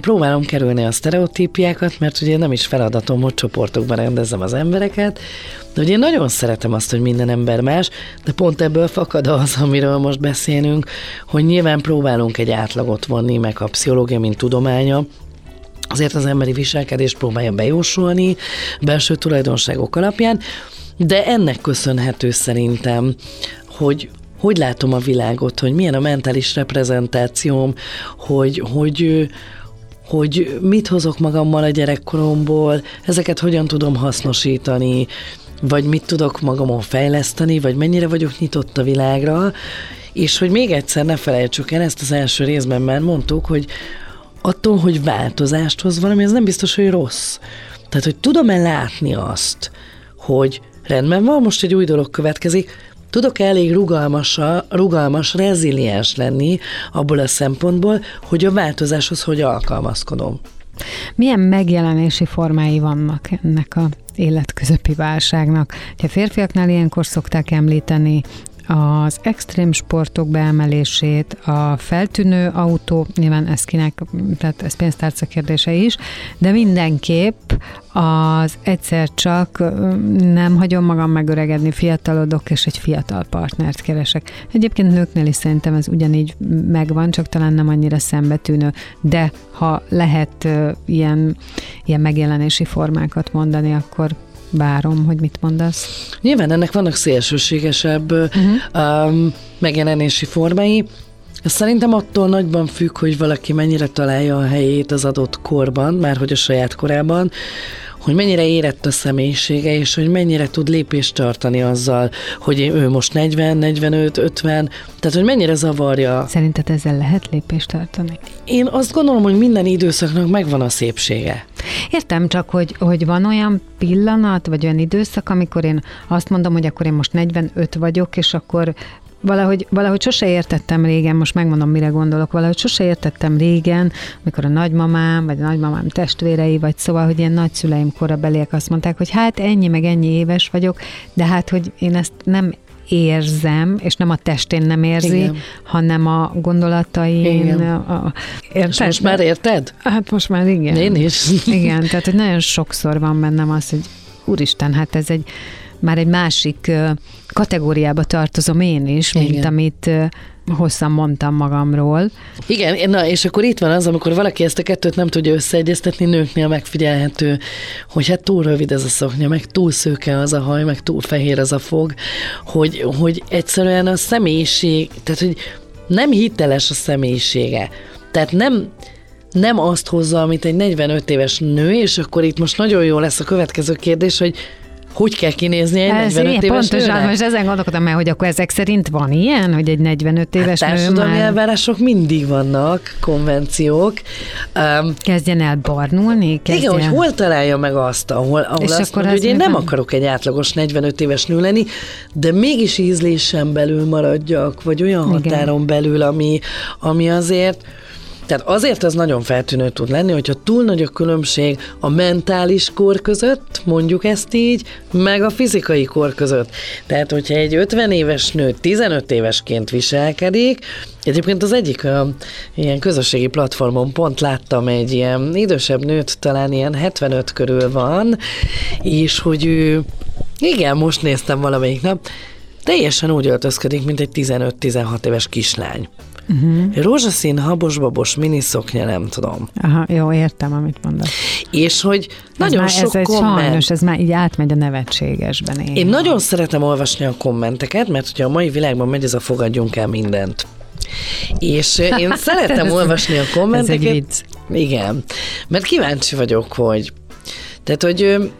Próbálom 0.00 0.44
kerülni 0.44 0.84
a 0.84 0.92
sztereotípiákat, 0.92 1.98
mert 1.98 2.20
ugye 2.20 2.36
nem 2.36 2.52
is 2.52 2.66
feladatom, 2.66 3.20
hogy 3.20 3.34
csoportokban 3.34 3.96
rendezzem 3.96 4.40
az 4.40 4.54
embereket, 4.54 5.20
de 5.74 5.82
ugye 5.82 5.96
nagyon 5.96 6.28
szeretem 6.28 6.72
azt, 6.72 6.90
hogy 6.90 7.00
minden 7.00 7.28
ember 7.28 7.60
más, 7.60 7.90
de 8.24 8.32
pont 8.32 8.60
ebből 8.60 8.88
fakad 8.88 9.26
az, 9.26 9.56
amiről 9.60 9.96
most 9.96 10.20
beszélünk, 10.20 10.86
hogy 11.26 11.44
nyilván 11.44 11.80
próbálunk 11.80 12.38
egy 12.38 12.50
átlagot 12.50 13.06
vonni, 13.06 13.36
meg 13.36 13.60
a 13.60 13.64
pszichológia, 13.64 14.18
mint 14.18 14.36
tudománya, 14.36 15.04
azért 15.88 16.14
az 16.14 16.26
emberi 16.26 16.52
viselkedést 16.52 17.18
próbálja 17.18 17.52
bejósolni 17.52 18.36
belső 18.80 19.14
tulajdonságok 19.14 19.96
alapján, 19.96 20.40
de 20.96 21.26
ennek 21.26 21.60
köszönhető 21.60 22.30
szerintem, 22.30 23.14
hogy, 23.66 24.10
hogy 24.38 24.56
látom 24.56 24.92
a 24.92 24.98
világot, 24.98 25.60
hogy 25.60 25.72
milyen 25.72 25.94
a 25.94 26.00
mentális 26.00 26.54
reprezentációm, 26.54 27.74
hogy, 28.16 28.62
hogy, 28.72 29.28
hogy 30.06 30.58
mit 30.60 30.88
hozok 30.88 31.18
magammal 31.18 31.62
a 31.62 31.70
gyerekkoromból, 31.70 32.82
ezeket 33.04 33.38
hogyan 33.38 33.66
tudom 33.66 33.96
hasznosítani, 33.96 35.06
vagy 35.62 35.84
mit 35.84 36.06
tudok 36.06 36.40
magamon 36.40 36.80
fejleszteni, 36.80 37.58
vagy 37.58 37.76
mennyire 37.76 38.08
vagyok 38.08 38.38
nyitott 38.38 38.78
a 38.78 38.82
világra, 38.82 39.52
és 40.12 40.38
hogy 40.38 40.50
még 40.50 40.70
egyszer 40.70 41.04
ne 41.04 41.16
felejtsük 41.16 41.70
el, 41.70 41.82
ezt 41.82 42.00
az 42.00 42.12
első 42.12 42.44
részben 42.44 42.82
már 42.82 43.00
mondtuk, 43.00 43.46
hogy 43.46 43.66
attól, 44.42 44.76
hogy 44.76 45.02
változást 45.02 45.80
hoz 45.80 46.00
valami, 46.00 46.22
ez 46.22 46.32
nem 46.32 46.44
biztos, 46.44 46.74
hogy 46.74 46.90
rossz. 46.90 47.38
Tehát, 47.88 48.04
hogy 48.04 48.16
tudom-e 48.16 48.56
látni 48.56 49.14
azt, 49.14 49.70
hogy 50.16 50.60
rendben 50.82 51.24
van, 51.24 51.42
most 51.42 51.62
egy 51.62 51.74
új 51.74 51.84
dolog 51.84 52.10
következik, 52.10 52.70
tudok 53.10 53.38
elég 53.38 53.72
rugalmas, 53.72 54.40
rugalmas, 54.68 55.34
reziliens 55.34 56.16
lenni 56.16 56.58
abból 56.92 57.18
a 57.18 57.26
szempontból, 57.26 58.00
hogy 58.22 58.44
a 58.44 58.52
változáshoz 58.52 59.22
hogy 59.22 59.40
alkalmazkodom. 59.40 60.40
Milyen 61.14 61.40
megjelenési 61.40 62.24
formái 62.24 62.78
vannak 62.78 63.28
ennek 63.42 63.76
a 63.76 63.88
életközepi 64.14 64.94
válságnak? 64.94 65.74
A 66.02 66.08
férfiaknál 66.08 66.68
ilyenkor 66.68 67.06
szokták 67.06 67.50
említeni 67.50 68.22
az 68.68 69.18
extrém 69.22 69.72
sportok 69.72 70.28
beemelését, 70.28 71.32
a 71.44 71.76
feltűnő 71.76 72.48
autó, 72.48 73.06
nyilván 73.14 73.46
ez 73.46 73.64
kinek, 73.64 74.02
tehát 74.38 74.62
ez 74.62 74.76
pénztárca 74.76 75.26
kérdése 75.26 75.72
is, 75.72 75.96
de 76.38 76.50
mindenképp 76.50 77.50
az 77.92 78.58
egyszer 78.62 79.08
csak 79.14 79.62
nem 80.18 80.56
hagyom 80.56 80.84
magam 80.84 81.10
megöregedni, 81.10 81.70
fiatalodok, 81.70 82.50
és 82.50 82.66
egy 82.66 82.78
fiatal 82.78 83.24
partnert 83.30 83.80
keresek. 83.80 84.30
Egyébként 84.52 84.92
nőknél 84.92 85.26
is 85.26 85.36
szerintem 85.36 85.74
ez 85.74 85.88
ugyanígy 85.88 86.34
megvan, 86.66 87.10
csak 87.10 87.28
talán 87.28 87.52
nem 87.52 87.68
annyira 87.68 87.98
szembetűnő, 87.98 88.72
de 89.00 89.32
ha 89.50 89.82
lehet 89.88 90.48
ilyen, 90.84 91.36
ilyen 91.84 92.00
megjelenési 92.00 92.64
formákat 92.64 93.32
mondani, 93.32 93.74
akkor 93.74 94.10
várom, 94.50 95.04
hogy 95.04 95.20
mit 95.20 95.38
mondasz. 95.40 96.08
Nyilván 96.20 96.50
ennek 96.50 96.72
vannak 96.72 96.94
szélsőségesebb 96.94 98.12
uh-huh. 98.12 99.06
um, 99.06 99.34
megjelenési 99.58 100.24
formái. 100.24 100.84
Szerintem 101.44 101.92
attól 101.94 102.28
nagyban 102.28 102.66
függ, 102.66 102.98
hogy 102.98 103.18
valaki 103.18 103.52
mennyire 103.52 103.86
találja 103.86 104.36
a 104.36 104.46
helyét 104.46 104.92
az 104.92 105.04
adott 105.04 105.40
korban, 105.40 105.94
már 105.94 106.16
hogy 106.16 106.32
a 106.32 106.36
saját 106.36 106.74
korában, 106.74 107.30
hogy 108.08 108.16
mennyire 108.16 108.46
érett 108.46 108.86
a 108.86 108.90
személyisége, 108.90 109.74
és 109.78 109.94
hogy 109.94 110.08
mennyire 110.08 110.50
tud 110.50 110.68
lépést 110.68 111.14
tartani 111.14 111.62
azzal, 111.62 112.10
hogy 112.38 112.60
ő 112.60 112.88
most 112.88 113.12
40, 113.12 113.56
45, 113.56 114.18
50, 114.18 114.70
tehát 115.00 115.16
hogy 115.16 115.24
mennyire 115.24 115.54
zavarja. 115.54 116.26
Szerinted 116.28 116.70
ezzel 116.70 116.96
lehet 116.96 117.28
lépést 117.30 117.68
tartani? 117.68 118.18
Én 118.44 118.66
azt 118.66 118.92
gondolom, 118.92 119.22
hogy 119.22 119.38
minden 119.38 119.66
időszaknak 119.66 120.28
megvan 120.28 120.60
a 120.60 120.68
szépsége. 120.68 121.44
Értem 121.90 122.28
csak, 122.28 122.50
hogy, 122.50 122.74
hogy 122.78 123.06
van 123.06 123.24
olyan 123.24 123.60
pillanat, 123.78 124.46
vagy 124.46 124.64
olyan 124.64 124.78
időszak, 124.78 125.28
amikor 125.28 125.64
én 125.64 125.82
azt 126.08 126.28
mondom, 126.28 126.52
hogy 126.52 126.66
akkor 126.66 126.86
én 126.86 126.92
most 126.92 127.12
45 127.12 127.74
vagyok, 127.74 128.16
és 128.16 128.34
akkor 128.34 128.74
valahogy, 129.20 129.66
valahogy 129.70 130.02
sose 130.02 130.28
értettem 130.28 130.84
régen, 130.84 131.16
most 131.16 131.34
megmondom, 131.34 131.70
mire 131.70 131.86
gondolok, 131.86 132.32
valahogy 132.32 132.58
sose 132.58 132.84
értettem 132.84 133.36
régen, 133.36 133.92
amikor 134.22 134.44
a 134.44 134.48
nagymamám, 134.48 135.26
vagy 135.26 135.40
a 135.40 135.44
nagymamám 135.44 135.88
testvérei, 135.88 136.58
vagy 136.58 136.78
szóval, 136.78 137.06
hogy 137.06 137.18
ilyen 137.18 137.32
nagyszüleim 137.32 137.92
korabeliek 137.98 138.52
azt 138.52 138.68
mondták, 138.68 138.96
hogy 138.96 139.10
hát 139.10 139.38
ennyi, 139.38 139.68
meg 139.68 139.84
ennyi 139.84 140.06
éves 140.06 140.48
vagyok, 140.48 140.78
de 141.14 141.24
hát, 141.24 141.50
hogy 141.50 141.72
én 141.78 141.96
ezt 141.96 142.12
nem 142.24 142.54
érzem, 142.88 143.78
és 143.82 143.94
nem 143.94 144.10
a 144.10 144.16
testén 144.16 144.62
nem 144.62 144.82
érzi, 144.82 145.16
Igen. 145.16 145.36
hanem 145.62 146.06
a 146.06 146.32
gondolatain. 146.34 147.24
Igen. 147.24 147.60
A, 147.60 148.12
érted? 148.52 148.70
És 148.70 148.78
most 148.80 149.02
már 149.02 149.20
érted? 149.20 149.74
Hát 149.78 150.10
most 150.10 150.28
már 150.28 150.46
igen. 150.46 150.76
Én 150.76 150.94
is. 150.94 151.28
Igen, 151.46 151.80
tehát 151.80 152.04
hogy 152.04 152.14
nagyon 152.14 152.40
sokszor 152.40 153.00
van 153.00 153.20
bennem 153.20 153.50
az, 153.50 153.70
hogy 153.70 153.80
úristen, 154.24 154.74
hát 154.74 154.94
ez 154.94 155.10
egy 155.10 155.24
már 155.78 155.98
egy 155.98 156.06
másik 156.06 156.70
kategóriába 157.32 158.04
tartozom 158.04 158.60
én 158.60 158.86
is, 158.86 159.14
Igen. 159.14 159.28
mint 159.28 159.44
amit 159.44 159.90
hosszan 160.56 160.90
mondtam 160.90 161.34
magamról. 161.34 162.10
Igen, 162.46 162.90
na 162.90 163.06
és 163.06 163.24
akkor 163.24 163.44
itt 163.44 163.58
van 163.58 163.70
az, 163.70 163.86
amikor 163.86 164.14
valaki 164.14 164.44
ezt 164.44 164.58
a 164.58 164.62
kettőt 164.62 164.96
nem 164.96 165.06
tudja 165.06 165.32
összeegyeztetni, 165.32 166.06
nőknél 166.06 166.48
megfigyelhető, 166.48 167.38
hogy 167.90 168.08
hát 168.08 168.22
túl 168.22 168.42
rövid 168.42 168.72
ez 168.72 168.84
a 168.84 168.88
szoknya, 168.88 169.28
meg 169.28 169.44
túl 169.44 169.70
szőke 169.70 170.18
az 170.18 170.32
a 170.32 170.40
haj, 170.40 170.64
meg 170.64 170.80
túl 170.80 171.00
fehér 171.00 171.38
az 171.38 171.52
a 171.52 171.58
fog, 171.58 171.94
hogy, 172.44 172.84
hogy 172.98 173.22
egyszerűen 173.28 173.86
a 173.86 173.96
személyiség, 173.96 174.90
tehát 175.02 175.20
hogy 175.20 175.36
nem 175.86 176.10
hiteles 176.10 176.70
a 176.70 176.74
személyisége. 176.74 177.70
Tehát 178.10 178.32
nem, 178.32 178.68
nem 179.32 179.58
azt 179.58 179.88
hozza, 179.88 180.22
amit 180.22 180.44
egy 180.44 180.54
45 180.54 181.10
éves 181.10 181.38
nő, 181.38 181.72
és 181.72 181.98
akkor 181.98 182.24
itt 182.24 182.38
most 182.38 182.58
nagyon 182.58 182.84
jó 182.84 182.98
lesz 182.98 183.20
a 183.20 183.24
következő 183.24 183.74
kérdés, 183.74 184.18
hogy 184.18 184.34
hogy 184.98 185.16
kell 185.16 185.30
kinézni 185.30 185.80
egy 185.80 185.90
Ez 185.90 186.14
45 186.14 186.42
éves 186.42 186.68
Pontosan, 186.68 186.94
nőnek? 186.94 187.08
most 187.08 187.22
ezen 187.22 187.44
gondolkodom 187.44 187.86
el, 187.86 187.94
hogy 187.94 188.08
akkor 188.08 188.28
ezek 188.28 188.50
szerint 188.50 188.88
van 188.88 189.12
ilyen, 189.12 189.54
hogy 189.54 189.68
egy 189.68 189.78
45 189.78 190.28
hát 190.34 190.42
éves 190.44 190.62
hát 190.62 190.88
nő 190.88 190.90
már... 190.90 191.20
elvárások 191.20 191.78
mindig 191.78 192.26
vannak, 192.26 192.96
konvenciók. 193.00 193.92
Um, 194.82 194.94
kezdjen 194.98 195.40
el 195.40 195.56
barnulni? 195.56 196.40
Kezdjen... 196.42 196.72
Igen, 196.72 196.88
hogy 196.88 196.96
hol 196.96 197.14
találja 197.14 197.56
meg 197.56 197.76
azt, 197.76 198.10
ahol, 198.10 198.40
ahol 198.40 198.64
És 198.64 198.70
azt 198.70 198.90
akkor 198.90 199.02
mondja, 199.02 199.20
hogy 199.20 199.30
én 199.30 199.36
nem 199.36 199.52
van? 199.52 199.60
akarok 199.62 199.92
egy 199.92 200.04
átlagos 200.04 200.52
45 200.52 201.00
éves 201.00 201.26
nő 201.26 201.40
lenni, 201.40 201.64
de 202.12 202.32
mégis 202.32 202.78
ízlésen 202.78 203.52
belül 203.52 203.84
maradjak, 203.84 204.62
vagy 204.62 204.82
olyan 204.82 205.08
Igen. 205.08 205.22
határon 205.22 205.66
belül, 205.66 206.02
ami, 206.02 206.40
ami 206.78 207.10
azért 207.10 207.64
tehát 208.28 208.46
azért 208.46 208.82
az 208.82 208.94
nagyon 208.94 209.22
feltűnő 209.22 209.68
tud 209.68 209.90
lenni, 209.90 210.12
hogyha 210.12 210.42
túl 210.44 210.64
nagy 210.64 210.82
a 210.82 210.88
különbség 210.88 211.58
a 211.80 211.88
mentális 211.88 212.70
kor 212.74 213.00
között, 213.00 213.60
mondjuk 213.64 214.04
ezt 214.04 214.34
így, 214.34 214.62
meg 214.90 215.22
a 215.22 215.30
fizikai 215.30 215.84
kor 215.84 216.14
között. 216.14 216.50
Tehát, 216.86 217.10
hogyha 217.10 217.34
egy 217.34 217.54
50 217.54 217.92
éves 217.92 218.32
nő 218.32 218.54
15 218.60 219.10
évesként 219.10 219.70
viselkedik, 219.70 220.58
Egyébként 221.02 221.42
az 221.42 221.52
egyik 221.52 221.84
a, 221.84 222.08
ilyen 222.54 222.78
közösségi 222.78 223.26
platformon 223.26 223.92
pont 223.92 224.20
láttam 224.20 224.68
egy 224.68 224.92
ilyen 224.92 225.36
idősebb 225.36 225.84
nőt, 225.84 226.18
talán 226.18 226.52
ilyen 226.52 226.74
75 226.74 227.32
körül 227.32 227.72
van, 227.72 228.18
és 228.82 229.18
hogy 229.18 229.46
ő, 229.46 229.82
igen, 230.38 230.76
most 230.76 231.02
néztem 231.02 231.40
valamelyik 231.40 231.82
nap, 231.82 232.08
teljesen 232.62 233.10
úgy 233.10 233.26
öltözködik, 233.26 233.84
mint 233.84 234.00
egy 234.00 234.08
15-16 234.14 235.06
éves 235.06 235.28
kislány. 235.28 235.88
Uh-huh. 236.28 236.76
Rózsaszín, 236.82 237.38
habos-babos 237.38 238.16
miniszoknya, 238.16 238.84
nem 238.84 239.08
tudom. 239.08 239.48
Aha, 239.62 239.84
jó, 239.88 240.12
értem, 240.12 240.52
amit 240.52 240.76
mondasz. 240.82 241.10
És 241.50 241.80
hogy 241.80 242.06
ez 242.08 242.36
nagyon 242.36 242.60
már, 242.60 242.68
sok 242.68 242.94
ez 242.94 243.06
komment. 243.06 243.40
Sajnos, 243.40 243.70
ez 243.70 243.80
már 243.80 244.00
így 244.00 244.12
átmegy 244.12 244.52
a 244.52 244.54
nevetségesben. 244.54 245.60
Én, 245.60 245.76
én 245.76 245.86
nagyon 245.86 246.18
szeretem 246.18 246.62
olvasni 246.62 247.04
a 247.04 247.14
kommenteket, 247.18 247.88
mert 247.88 248.06
hogyha 248.06 248.24
a 248.24 248.32
mai 248.32 248.48
világban 248.48 248.88
megy 248.88 249.04
ez 249.04 249.14
a 249.14 249.20
fogadjunk 249.20 249.76
el 249.76 249.86
mindent. 249.86 250.46
És 251.38 251.78
én 251.98 252.12
szeretem 252.26 252.66
ez, 252.66 252.72
olvasni 252.72 253.18
a 253.18 253.24
kommenteket. 253.34 253.82
Ez 253.82 253.86
egy 253.86 253.92
vicc. 253.92 254.20
Igen, 254.50 255.04
mert 255.48 255.64
kíváncsi 255.64 256.16
vagyok, 256.16 256.52
hogy 256.52 256.92
tehát, 257.64 257.82
hogy 257.82 258.30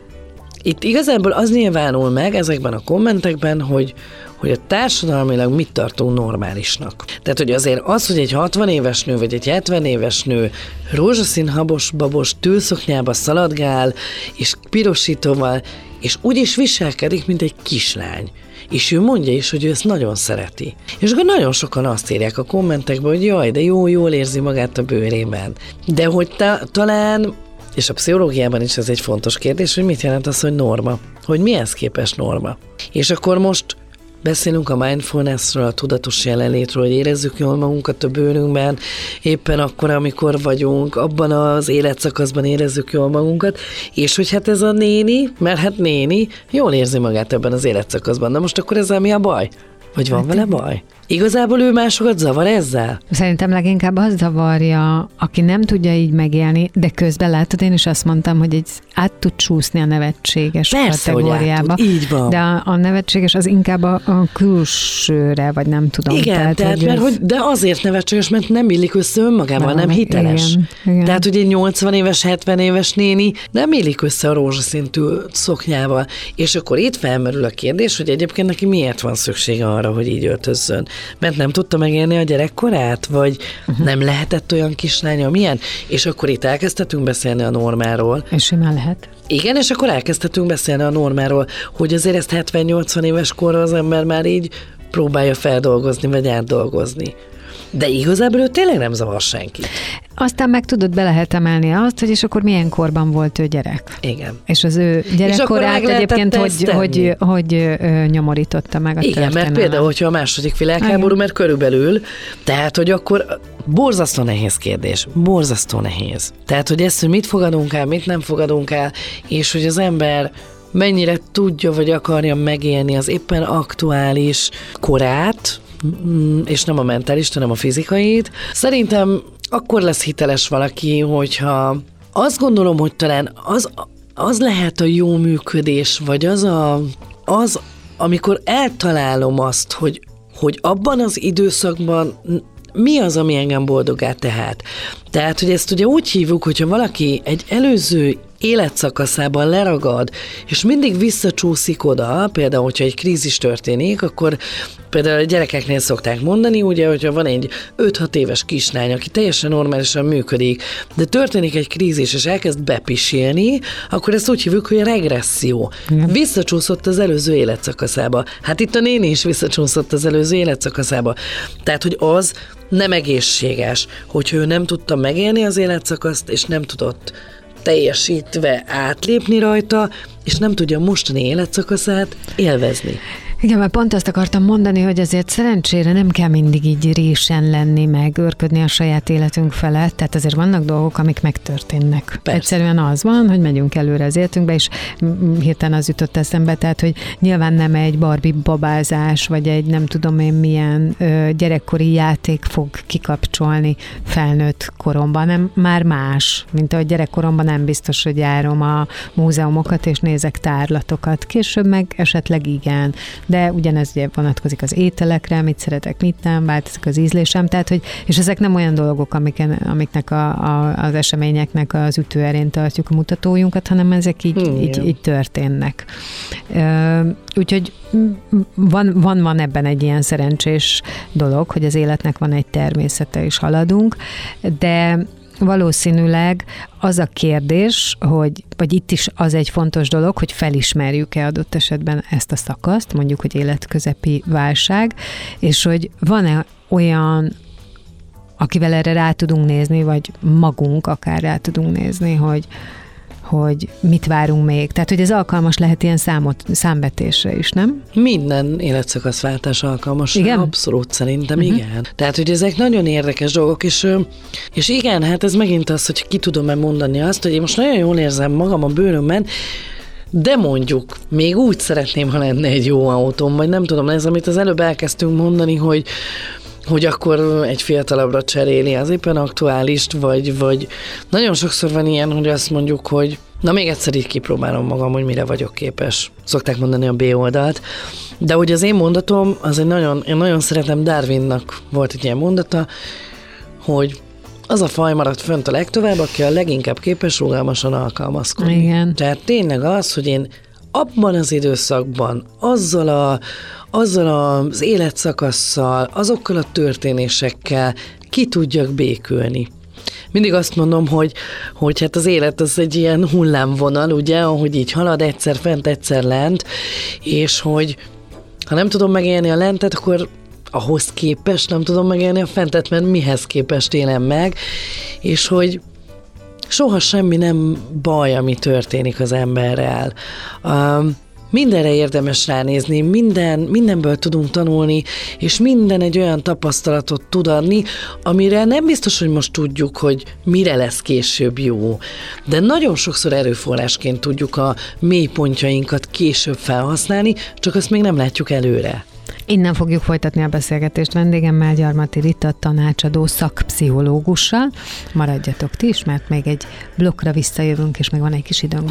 itt 0.63 0.85
igazából 0.85 1.31
az 1.31 1.51
nyilvánul 1.51 2.11
meg 2.11 2.35
ezekben 2.35 2.73
a 2.73 2.85
kommentekben, 2.85 3.61
hogy, 3.61 3.95
hogy 4.39 4.51
a 4.51 4.67
társadalmilag 4.67 5.53
mit 5.53 5.73
tartunk 5.73 6.19
normálisnak. 6.19 7.05
Tehát, 7.23 7.39
hogy 7.39 7.51
azért 7.51 7.81
az, 7.85 8.07
hogy 8.07 8.19
egy 8.19 8.33
60 8.33 8.69
éves 8.69 9.05
nő, 9.05 9.17
vagy 9.17 9.35
egy 9.35 9.45
70 9.47 9.85
éves 9.85 10.23
nő 10.23 10.51
rózsaszín 10.93 11.49
habos 11.49 11.91
babos 11.91 12.35
tűlszoknyába 12.41 13.13
szaladgál, 13.13 13.95
és 14.37 14.55
pirosítóval, 14.71 15.63
és 16.01 16.17
úgy 16.21 16.37
is 16.37 16.57
viselkedik, 16.57 17.27
mint 17.27 17.43
egy 17.43 17.55
kislány. 17.63 18.31
És 18.71 18.93
ő 18.93 19.01
mondja 19.01 19.33
is, 19.33 19.51
hogy 19.51 19.65
ő 19.65 19.71
ezt 19.71 19.85
nagyon 19.85 20.15
szereti. 20.15 20.75
És 20.99 21.11
akkor 21.11 21.25
nagyon 21.25 21.53
sokan 21.53 21.85
azt 21.85 22.11
írják 22.11 22.39
a 22.39 22.43
kommentekben, 22.43 23.11
hogy 23.11 23.25
jaj, 23.25 23.51
de 23.51 23.61
jó, 23.61 23.87
jól 23.87 24.13
érzi 24.13 24.41
magát 24.41 24.79
a 24.79 24.83
bőrében. 24.83 25.53
De 25.87 26.07
hogy 26.07 26.35
ta, 26.37 26.61
talán 26.73 27.35
és 27.75 27.89
a 27.89 27.95
pszichológiában 27.95 28.63
is 28.63 28.77
ez 28.77 28.89
egy 28.89 29.01
fontos 29.01 29.39
kérdés, 29.39 29.75
hogy 29.75 29.85
mit 29.85 30.01
jelent 30.01 30.27
az, 30.27 30.41
hogy 30.41 30.55
norma. 30.55 30.99
Hogy 31.25 31.41
mihez 31.41 31.73
képes 31.73 32.13
norma. 32.13 32.57
És 32.93 33.11
akkor 33.11 33.39
most 33.39 33.77
Beszélünk 34.23 34.69
a 34.69 34.77
mindfulnessről, 34.77 35.65
a 35.65 35.73
tudatos 35.73 36.25
jelenlétről, 36.25 36.83
hogy 36.83 36.93
érezzük 36.93 37.39
jól 37.39 37.57
magunkat 37.57 38.05
a 38.05 38.09
bőrünkben, 38.09 38.79
éppen 39.23 39.61
akkor, 39.61 39.91
amikor 39.91 40.43
vagyunk, 40.43 40.97
abban 40.97 41.31
az 41.31 41.69
életszakaszban 41.69 42.45
érezzük 42.45 42.93
jól 42.93 43.09
magunkat, 43.09 43.59
és 43.95 44.17
hogy 44.17 44.31
hát 44.31 44.49
ez 44.49 44.63
a 44.63 44.73
néni, 44.73 45.29
mert 45.39 45.59
hát 45.59 45.77
néni 45.77 46.29
jól 46.51 46.73
érzi 46.73 46.99
magát 46.99 47.33
ebben 47.33 47.53
az 47.53 47.65
életszakaszban. 47.65 48.31
Na 48.31 48.39
most 48.39 48.59
akkor 48.59 48.77
ezzel 48.77 49.01
mi 49.01 49.11
a 49.11 49.19
baj? 49.19 49.49
Vagy 49.95 50.09
van 50.09 50.19
hát, 50.19 50.29
vele 50.29 50.45
baj? 50.45 50.83
Igazából 51.11 51.61
ő 51.61 51.73
másokat 51.73 52.19
zavar 52.19 52.47
ezzel? 52.47 53.01
Szerintem 53.11 53.51
leginkább 53.51 53.97
az 53.97 54.17
zavarja, 54.17 55.11
aki 55.19 55.41
nem 55.41 55.63
tudja 55.63 55.95
így 55.95 56.11
megélni, 56.11 56.71
de 56.75 56.89
közben 56.89 57.31
látod, 57.31 57.63
én 57.63 57.73
is 57.73 57.87
azt 57.87 58.05
mondtam, 58.05 58.39
hogy 58.39 58.55
egy 58.55 58.69
át 58.95 59.13
tud 59.13 59.33
csúszni 59.37 59.81
a 59.81 59.85
nevetséges 59.85 60.69
Persze, 60.69 61.13
kategóriába. 61.13 61.75
Hogy 61.77 61.85
így 61.85 62.09
van. 62.09 62.31
De 62.31 62.39
a, 62.39 62.63
a 62.65 62.77
nevetséges 62.77 63.35
az 63.35 63.47
inkább 63.47 63.83
a, 63.83 64.01
a 64.05 64.25
külsőre, 64.33 65.53
vagy 65.53 65.67
nem 65.67 65.91
tudom. 65.91 66.17
Igen, 66.17 66.37
tehát, 66.37 66.57
tehát 66.57 66.77
hogy 66.77 66.87
mert, 66.87 67.01
hogy, 67.01 67.19
de 67.21 67.37
azért 67.41 67.83
nevetséges, 67.83 68.29
mert 68.29 68.49
nem 68.49 68.71
illik 68.71 68.95
össze 68.95 69.21
önmagával, 69.21 69.73
nem, 69.73 69.87
nem 69.87 69.97
hiteles. 69.97 70.51
Igen, 70.51 70.69
igen. 70.85 71.05
Tehát, 71.05 71.27
egy 71.27 71.47
80 71.47 71.95
éves, 71.95 72.23
70 72.23 72.59
éves 72.59 72.93
néni 72.93 73.33
nem 73.51 73.73
illik 73.73 74.03
össze 74.03 74.31
a 74.31 74.33
rózsaszintű 74.33 75.03
szoknyával. 75.33 76.07
És 76.35 76.55
akkor 76.55 76.79
itt 76.79 76.97
felmerül 76.97 77.45
a 77.45 77.49
kérdés, 77.49 77.97
hogy 77.97 78.09
egyébként 78.09 78.49
neki 78.49 78.67
miért 78.67 79.01
van 79.01 79.15
szüksége 79.15 79.69
arra, 79.69 79.93
hogy 79.93 80.09
így 80.09 80.27
öltözzön 80.27 80.89
mert 81.19 81.37
nem 81.37 81.51
tudta 81.51 81.77
megélni 81.77 82.17
a 82.17 82.23
gyerekkorát, 82.23 83.07
vagy 83.07 83.37
uh-huh. 83.67 83.87
nem 83.87 84.03
lehetett 84.03 84.53
olyan 84.53 84.75
kislány, 84.75 85.25
amilyen, 85.25 85.59
és 85.87 86.07
akkor 86.07 86.29
itt 86.29 86.45
elkezdhetünk 86.45 87.03
beszélni 87.03 87.43
a 87.43 87.51
normáról. 87.51 88.25
És 88.31 88.45
simán 88.45 88.75
lehet. 88.75 89.09
Igen, 89.27 89.57
és 89.57 89.71
akkor 89.71 89.89
elkezdhetünk 89.89 90.47
beszélni 90.47 90.83
a 90.83 90.91
normáról, 90.91 91.47
hogy 91.73 91.95
azért 91.95 92.17
ezt 92.17 92.33
70-80 92.35 93.03
éves 93.03 93.33
korra 93.33 93.63
az 93.63 93.73
ember 93.73 94.05
már 94.05 94.27
így 94.27 94.51
próbálja 94.91 95.35
feldolgozni, 95.35 96.09
vagy 96.09 96.29
átdolgozni. 96.29 97.15
De 97.71 97.89
igazából 97.89 98.41
ő 98.41 98.49
tényleg 98.49 98.79
nem 98.79 98.93
zavar 98.93 99.21
senkit. 99.21 99.69
Aztán 100.15 100.51
meg 100.51 100.65
tudod, 100.65 100.95
be 100.95 101.03
lehet 101.03 101.35
emelni 101.35 101.73
azt, 101.73 101.99
hogy 102.01 102.09
és 102.09 102.23
akkor 102.23 102.43
milyen 102.43 102.69
korban 102.69 103.11
volt 103.11 103.39
ő 103.39 103.47
gyerek. 103.47 103.99
Igen. 104.01 104.39
És 104.47 104.65
az 104.65 104.77
ő 104.77 105.05
gyerekkorát 105.17 105.83
egyébként 105.83 106.35
hogy, 106.35 106.71
hogy, 106.71 107.15
hogy, 107.19 107.55
ö, 107.55 108.05
nyomorította 108.07 108.79
meg 108.79 108.97
a 108.97 109.01
Igen, 109.01 109.13
mert 109.13 109.33
történelem. 109.33 109.53
például, 109.53 109.85
hogyha 109.85 110.07
a 110.07 110.11
második 110.11 110.57
világháború, 110.57 111.05
Igen. 111.05 111.17
mert 111.17 111.33
körülbelül, 111.33 112.01
tehát, 112.45 112.77
hogy 112.77 112.91
akkor 112.91 113.41
borzasztó 113.65 114.23
nehéz 114.23 114.57
kérdés, 114.57 115.07
borzasztó 115.15 115.81
nehéz. 115.81 116.33
Tehát, 116.47 116.69
hogy 116.69 116.83
ezt, 116.83 117.01
hogy 117.01 117.09
mit 117.09 117.27
fogadunk 117.27 117.73
el, 117.73 117.87
mit 117.87 118.07
nem 118.07 118.21
fogadunk 118.21 118.71
el, 118.71 118.93
és 119.29 119.53
hogy 119.53 119.67
az 119.67 119.79
ember 119.79 120.33
mennyire 120.71 121.19
tudja 121.33 121.73
vagy 121.73 121.91
akarja 121.91 122.35
megélni 122.35 122.97
az 122.97 123.09
éppen 123.09 123.43
aktuális 123.43 124.51
korát, 124.81 125.61
és 126.45 126.65
nem 126.65 126.79
a 126.79 126.83
mentális, 126.83 127.35
hanem 127.35 127.51
a 127.51 127.55
fizikait. 127.55 128.31
Szerintem 128.53 129.23
akkor 129.51 129.83
lesz 129.83 130.03
hiteles 130.03 130.49
valaki, 130.49 131.01
hogyha 131.01 131.77
azt 132.13 132.39
gondolom, 132.39 132.79
hogy 132.79 132.95
talán 132.95 133.33
az, 133.45 133.71
az 134.15 134.39
lehet 134.39 134.81
a 134.81 134.85
jó 134.85 135.17
működés, 135.17 135.99
vagy 136.05 136.27
az 136.27 136.43
a, 136.43 136.81
az, 137.25 137.61
amikor 137.97 138.41
eltalálom 138.45 139.39
azt, 139.39 139.73
hogy, 139.73 140.01
hogy 140.37 140.59
abban 140.63 141.01
az 141.01 141.23
időszakban 141.23 142.19
mi 142.73 142.99
az, 142.99 143.17
ami 143.17 143.35
engem 143.35 143.65
boldogá 143.65 144.13
tehet. 144.13 144.63
Tehát, 145.11 145.41
hogy 145.41 145.51
ezt 145.51 145.71
ugye 145.71 145.87
úgy 145.87 146.09
hívjuk, 146.09 146.45
hogyha 146.45 146.67
valaki 146.67 147.21
egy 147.25 147.45
előző 147.49 148.19
életszakaszában 148.39 149.49
leragad, 149.49 150.11
és 150.47 150.63
mindig 150.63 150.99
visszacsúszik 150.99 151.85
oda, 151.85 152.29
például, 152.33 152.63
hogyha 152.63 152.85
egy 152.85 152.95
krízis 152.95 153.39
történik, 153.39 154.03
akkor 154.03 154.39
például 154.91 155.21
a 155.21 155.25
gyerekeknél 155.25 155.79
szokták 155.79 156.21
mondani, 156.21 156.63
ugye, 156.63 156.89
hogyha 156.89 157.13
van 157.13 157.27
egy 157.27 157.49
5-6 157.79 158.15
éves 158.15 158.45
kislány, 158.45 158.93
aki 158.93 159.09
teljesen 159.09 159.51
normálisan 159.51 160.05
működik, 160.05 160.63
de 160.95 161.05
történik 161.05 161.55
egy 161.55 161.69
krízis, 161.69 162.15
és 162.15 162.27
elkezd 162.27 162.63
bepisélni, 162.63 163.61
akkor 163.91 164.15
ezt 164.15 164.29
úgy 164.29 164.43
hívjuk, 164.43 164.67
hogy 164.67 164.83
regresszió. 164.83 165.73
Visszacsúszott 166.07 166.87
az 166.87 166.99
előző 166.99 167.35
életszakaszába. 167.35 168.25
Hát 168.43 168.61
itt 168.61 168.75
a 168.75 168.81
néni 168.81 169.09
is 169.11 169.23
visszacsúszott 169.23 169.93
az 169.93 170.05
előző 170.05 170.37
életszakaszába. 170.37 171.15
Tehát, 171.63 171.83
hogy 171.83 171.97
az 171.99 172.33
nem 172.69 172.93
egészséges, 172.93 173.87
hogy 174.07 174.31
ő 174.33 174.45
nem 174.45 174.65
tudta 174.65 174.97
megélni 174.97 175.43
az 175.45 175.57
életszakaszt, 175.57 176.29
és 176.29 176.45
nem 176.45 176.63
tudott 176.63 177.13
teljesítve 177.63 178.65
átlépni 178.67 179.39
rajta, 179.39 179.91
és 180.25 180.35
nem 180.35 180.55
tudja 180.55 180.79
a 180.79 180.85
mostani 180.85 181.25
életszakaszát 181.25 182.17
élvezni. 182.37 182.99
Igen, 183.41 183.59
mert 183.59 183.71
pont 183.71 183.95
azt 183.95 184.09
akartam 184.09 184.43
mondani, 184.43 184.81
hogy 184.81 185.01
azért 185.01 185.29
szerencsére 185.29 185.93
nem 185.93 186.09
kell 186.09 186.29
mindig 186.29 186.65
így 186.65 186.95
résen 186.95 187.51
lenni, 187.51 187.87
meg 187.87 188.19
őrködni 188.19 188.63
a 188.63 188.67
saját 188.67 189.09
életünk 189.09 189.53
felett, 189.53 189.97
tehát 189.97 190.15
azért 190.15 190.35
vannak 190.35 190.65
dolgok, 190.65 190.99
amik 190.99 191.21
megtörténnek. 191.23 192.21
Persze. 192.23 192.39
Egyszerűen 192.39 192.79
az 192.79 193.03
van, 193.03 193.29
hogy 193.29 193.41
megyünk 193.41 193.75
előre 193.75 194.05
az 194.05 194.17
életünkbe, 194.17 194.55
és 194.55 194.69
hirtelen 195.41 195.79
az 195.79 195.89
jutott 195.89 196.17
eszembe, 196.17 196.55
tehát, 196.55 196.81
hogy 196.81 196.95
nyilván 197.19 197.53
nem 197.53 197.75
egy 197.75 197.99
Barbie 197.99 198.35
babázás, 198.43 199.27
vagy 199.27 199.49
egy 199.49 199.65
nem 199.65 199.87
tudom 199.87 200.19
én 200.19 200.35
milyen 200.35 200.95
ö, 200.99 201.29
gyerekkori 201.37 201.93
játék 201.93 202.45
fog 202.45 202.69
kikapcsolni 202.87 203.77
felnőtt 204.05 204.73
koromban, 204.77 205.27
nem 205.27 205.51
már 205.55 205.83
más, 205.83 206.45
mint 206.53 206.73
ahogy 206.73 206.87
gyerekkoromban 206.87 207.45
nem 207.45 207.65
biztos, 207.65 208.03
hogy 208.03 208.17
járom 208.17 208.63
a 208.63 208.87
múzeumokat, 209.15 209.87
és 209.87 209.99
nézek 209.99 210.39
tárlatokat. 210.39 211.25
Később 211.25 211.67
meg 211.67 211.87
esetleg 211.97 212.47
igen, 212.47 212.95
de 213.29 213.53
ugyanez 213.53 213.91
ugye 213.95 214.09
vonatkozik 214.15 214.63
az 214.63 214.77
ételekre, 214.77 215.43
mit 215.43 215.59
szeretek, 215.59 216.01
mit 216.01 216.17
nem, 216.23 216.47
változik 216.47 216.87
az 216.87 216.97
ízlésem, 216.97 217.47
tehát 217.47 217.69
hogy, 217.69 217.81
és 218.07 218.19
ezek 218.19 218.39
nem 218.39 218.55
olyan 218.55 218.75
dolgok, 218.75 219.15
amiken, 219.15 219.51
amiknek 219.51 220.11
a, 220.11 220.29
a, 220.29 220.75
az 220.75 220.95
eseményeknek 220.95 221.75
az 221.75 221.99
ütőerén 221.99 222.51
tartjuk 222.51 222.91
a 222.91 222.95
mutatójunkat, 222.95 223.69
hanem 223.69 223.93
ezek 223.93 224.25
így, 224.25 224.37
Hmm, 224.41 224.61
így, 224.61 224.87
így 224.87 225.01
történnek. 225.01 225.85
Ö, 226.55 227.01
úgyhogy 227.37 227.73
van, 228.55 228.93
van, 228.95 229.23
van 229.23 229.39
ebben 229.39 229.65
egy 229.65 229.83
ilyen 229.83 230.03
szerencsés 230.03 230.83
dolog, 231.13 231.51
hogy 231.51 231.65
az 231.65 231.75
életnek 231.75 232.19
van 232.19 232.33
egy 232.33 232.47
természete, 232.47 233.25
és 233.25 233.39
haladunk, 233.39 233.97
de 234.59 235.07
valószínűleg 235.39 236.45
az 236.81 236.99
a 236.99 237.07
kérdés, 237.07 237.97
hogy, 238.01 238.45
vagy 238.57 238.73
itt 238.73 238.91
is 238.91 239.09
az 239.15 239.35
egy 239.35 239.49
fontos 239.49 239.89
dolog, 239.89 240.19
hogy 240.19 240.33
felismerjük-e 240.33 241.27
adott 241.27 241.55
esetben 241.55 242.05
ezt 242.11 242.33
a 242.33 242.37
szakaszt, 242.37 242.93
mondjuk, 242.93 243.21
hogy 243.21 243.35
életközepi 243.35 244.23
válság, 244.27 244.95
és 245.39 245.63
hogy 245.63 245.91
van-e 246.01 246.45
olyan 246.69 247.33
akivel 248.41 248.73
erre 248.73 248.93
rá 248.93 249.13
tudunk 249.13 249.47
nézni, 249.47 249.83
vagy 249.83 250.11
magunk 250.21 250.87
akár 250.87 251.21
rá 251.21 251.37
tudunk 251.37 251.77
nézni, 251.77 252.15
hogy, 252.15 252.47
hogy 253.29 253.69
mit 253.81 254.07
várunk 254.07 254.45
még. 254.45 254.73
Tehát, 254.73 254.89
hogy 254.89 255.01
ez 255.01 255.11
alkalmas 255.11 255.59
lehet 255.59 255.83
ilyen 255.83 255.97
számot, 255.97 256.45
számvetésre 256.53 257.37
is, 257.37 257.51
nem? 257.51 257.83
Minden 257.95 258.61
életszakaszváltás 258.61 259.63
alkalmas. 259.63 260.15
Igen? 260.15 260.39
Abszolút 260.39 260.93
szerintem, 260.93 261.39
uh-huh. 261.39 261.57
igen. 261.57 261.87
Tehát, 261.95 262.17
hogy 262.17 262.31
ezek 262.31 262.57
nagyon 262.57 262.87
érdekes 262.87 263.33
dolgok, 263.33 263.65
és, 263.65 263.87
és 264.55 264.69
igen, 264.69 265.03
hát 265.03 265.25
ez 265.25 265.35
megint 265.35 265.71
az, 265.71 265.87
hogy 265.87 266.09
ki 266.09 266.19
tudom-e 266.19 266.55
mondani 266.55 267.01
azt, 267.01 267.23
hogy 267.23 267.33
én 267.33 267.41
most 267.41 267.57
nagyon 267.57 267.79
jól 267.79 267.99
érzem 267.99 268.33
magam 268.33 268.65
a 268.65 268.69
bőrömben, 268.69 269.27
de 270.11 270.37
mondjuk, 270.37 270.97
még 271.09 271.37
úgy 271.37 271.61
szeretném, 271.61 272.11
ha 272.11 272.19
lenne 272.19 272.49
egy 272.49 272.67
jó 272.67 272.89
autóm, 272.89 273.37
vagy 273.37 273.49
nem 273.49 273.65
tudom, 273.65 273.89
ez, 273.89 274.07
amit 274.07 274.27
az 274.27 274.37
előbb 274.37 274.61
elkezdtünk 274.61 275.17
mondani, 275.17 275.57
hogy 275.57 275.85
hogy 276.69 276.85
akkor 276.85 277.45
egy 277.47 277.63
fiatalabbra 277.63 278.23
cseréli 278.23 278.75
az 278.75 278.91
éppen 278.91 279.17
aktuálist, 279.17 279.93
vagy, 279.93 280.39
vagy 280.39 280.69
nagyon 281.11 281.35
sokszor 281.35 281.73
van 281.73 281.87
ilyen, 281.87 282.13
hogy 282.13 282.29
azt 282.29 282.51
mondjuk, 282.51 282.87
hogy 282.87 283.19
na 283.41 283.53
még 283.53 283.69
egyszer 283.69 283.95
így 283.95 284.07
kipróbálom 284.07 284.67
magam, 284.67 284.93
hogy 284.93 285.05
mire 285.05 285.25
vagyok 285.25 285.55
képes. 285.55 286.13
Szokták 286.25 286.59
mondani 286.59 286.87
a 286.87 286.93
B 286.93 287.03
oldalt. 287.13 287.61
De 288.19 288.35
hogy 288.35 288.53
az 288.53 288.63
én 288.63 288.75
mondatom, 288.75 289.37
az 289.41 289.59
egy 289.59 289.67
nagyon, 289.67 290.03
én 290.07 290.17
nagyon 290.17 290.41
szeretem 290.41 290.85
Darwinnak 290.85 291.59
volt 291.71 291.93
egy 291.93 292.05
ilyen 292.05 292.17
mondata, 292.17 292.67
hogy 293.63 294.01
az 294.47 294.63
a 294.63 294.67
faj 294.67 294.95
maradt 294.95 295.21
fönt 295.21 295.49
a 295.49 295.51
legtovább, 295.51 295.99
aki 295.99 296.23
a 296.23 296.31
leginkább 296.31 296.79
képes 296.79 297.19
rugalmasan 297.19 297.73
alkalmazkodni. 297.73 298.57
Igen. 298.57 298.95
Tehát 298.95 299.19
tényleg 299.25 299.63
az, 299.63 299.95
hogy 299.95 300.07
én 300.07 300.29
abban 300.71 301.15
az 301.15 301.33
időszakban, 301.33 302.25
azzal, 302.41 302.89
a, 302.89 303.21
azzal 303.71 304.07
az 304.07 304.61
életszakasszal, 304.63 305.91
azokkal 305.93 306.37
a 306.37 306.53
történésekkel 306.53 307.75
ki 308.11 308.27
tudjak 308.27 308.71
békülni. 308.71 309.49
Mindig 310.11 310.35
azt 310.35 310.57
mondom, 310.57 310.87
hogy, 310.87 311.13
hogy 311.55 311.81
hát 311.81 311.97
az 311.97 312.07
élet 312.07 312.41
az 312.41 312.59
egy 312.59 312.75
ilyen 312.75 313.09
hullámvonal, 313.09 313.93
ugye, 313.93 314.21
ahogy 314.21 314.55
így 314.55 314.73
halad, 314.73 315.03
egyszer 315.03 315.37
fent, 315.37 315.67
egyszer 315.67 316.03
lent, 316.03 316.45
és 317.03 317.41
hogy 317.41 317.77
ha 318.47 318.55
nem 318.55 318.69
tudom 318.69 318.91
megélni 318.91 319.31
a 319.31 319.37
lentet, 319.37 319.75
akkor 319.75 320.09
ahhoz 320.51 320.93
képest 320.95 321.51
nem 321.51 321.63
tudom 321.63 321.87
megélni 321.87 322.21
a 322.21 322.27
fentet, 322.27 322.71
mert 322.71 322.85
mihez 322.85 323.25
képest 323.25 323.75
élem 323.75 324.03
meg, 324.03 324.35
és 325.01 325.27
hogy 325.27 325.61
soha 326.49 326.79
semmi 326.79 327.17
nem 327.17 327.57
baj, 327.83 328.17
ami 328.17 328.35
történik 328.35 329.01
az 329.01 329.13
emberrel. 329.13 329.93
Um, 330.45 330.97
mindenre 331.31 331.75
érdemes 331.75 332.27
ránézni, 332.27 332.81
minden, 332.81 333.41
mindenből 333.41 333.97
tudunk 333.97 334.31
tanulni, 334.31 334.83
és 335.19 335.39
minden 335.39 335.81
egy 335.81 335.99
olyan 335.99 336.23
tapasztalatot 336.23 337.03
tud 337.09 337.27
adni, 337.27 337.65
amire 338.03 338.45
nem 338.45 338.65
biztos, 338.65 338.99
hogy 338.99 339.09
most 339.09 339.33
tudjuk, 339.33 339.77
hogy 339.77 340.05
mire 340.25 340.57
lesz 340.57 340.81
később 340.81 341.39
jó. 341.39 341.79
De 342.25 342.41
nagyon 342.41 342.75
sokszor 342.75 343.13
erőforrásként 343.13 344.01
tudjuk 344.01 344.37
a 344.37 344.57
mélypontjainkat 344.79 345.87
később 345.87 346.37
felhasználni, 346.37 347.15
csak 347.35 347.55
azt 347.55 347.71
még 347.71 347.81
nem 347.81 347.97
látjuk 347.97 348.31
előre. 348.31 348.85
Innen 349.27 349.55
fogjuk 349.55 349.83
folytatni 349.83 350.23
a 350.23 350.29
beszélgetést 350.29 350.93
vendégemmel, 350.93 351.55
Gyarmati 351.55 352.01
Rita 352.01 352.33
tanácsadó 352.33 353.07
szakpszichológussal. 353.07 354.51
Maradjatok 354.93 355.51
ti 355.51 355.69
is, 355.69 355.85
mert 355.85 356.09
még 356.09 356.27
egy 356.27 356.47
blokkra 356.77 357.13
visszajövünk, 357.13 357.79
és 357.79 357.91
még 357.91 358.01
van 358.01 358.13
egy 358.13 358.23
kis 358.23 358.43
időnk. 358.43 358.71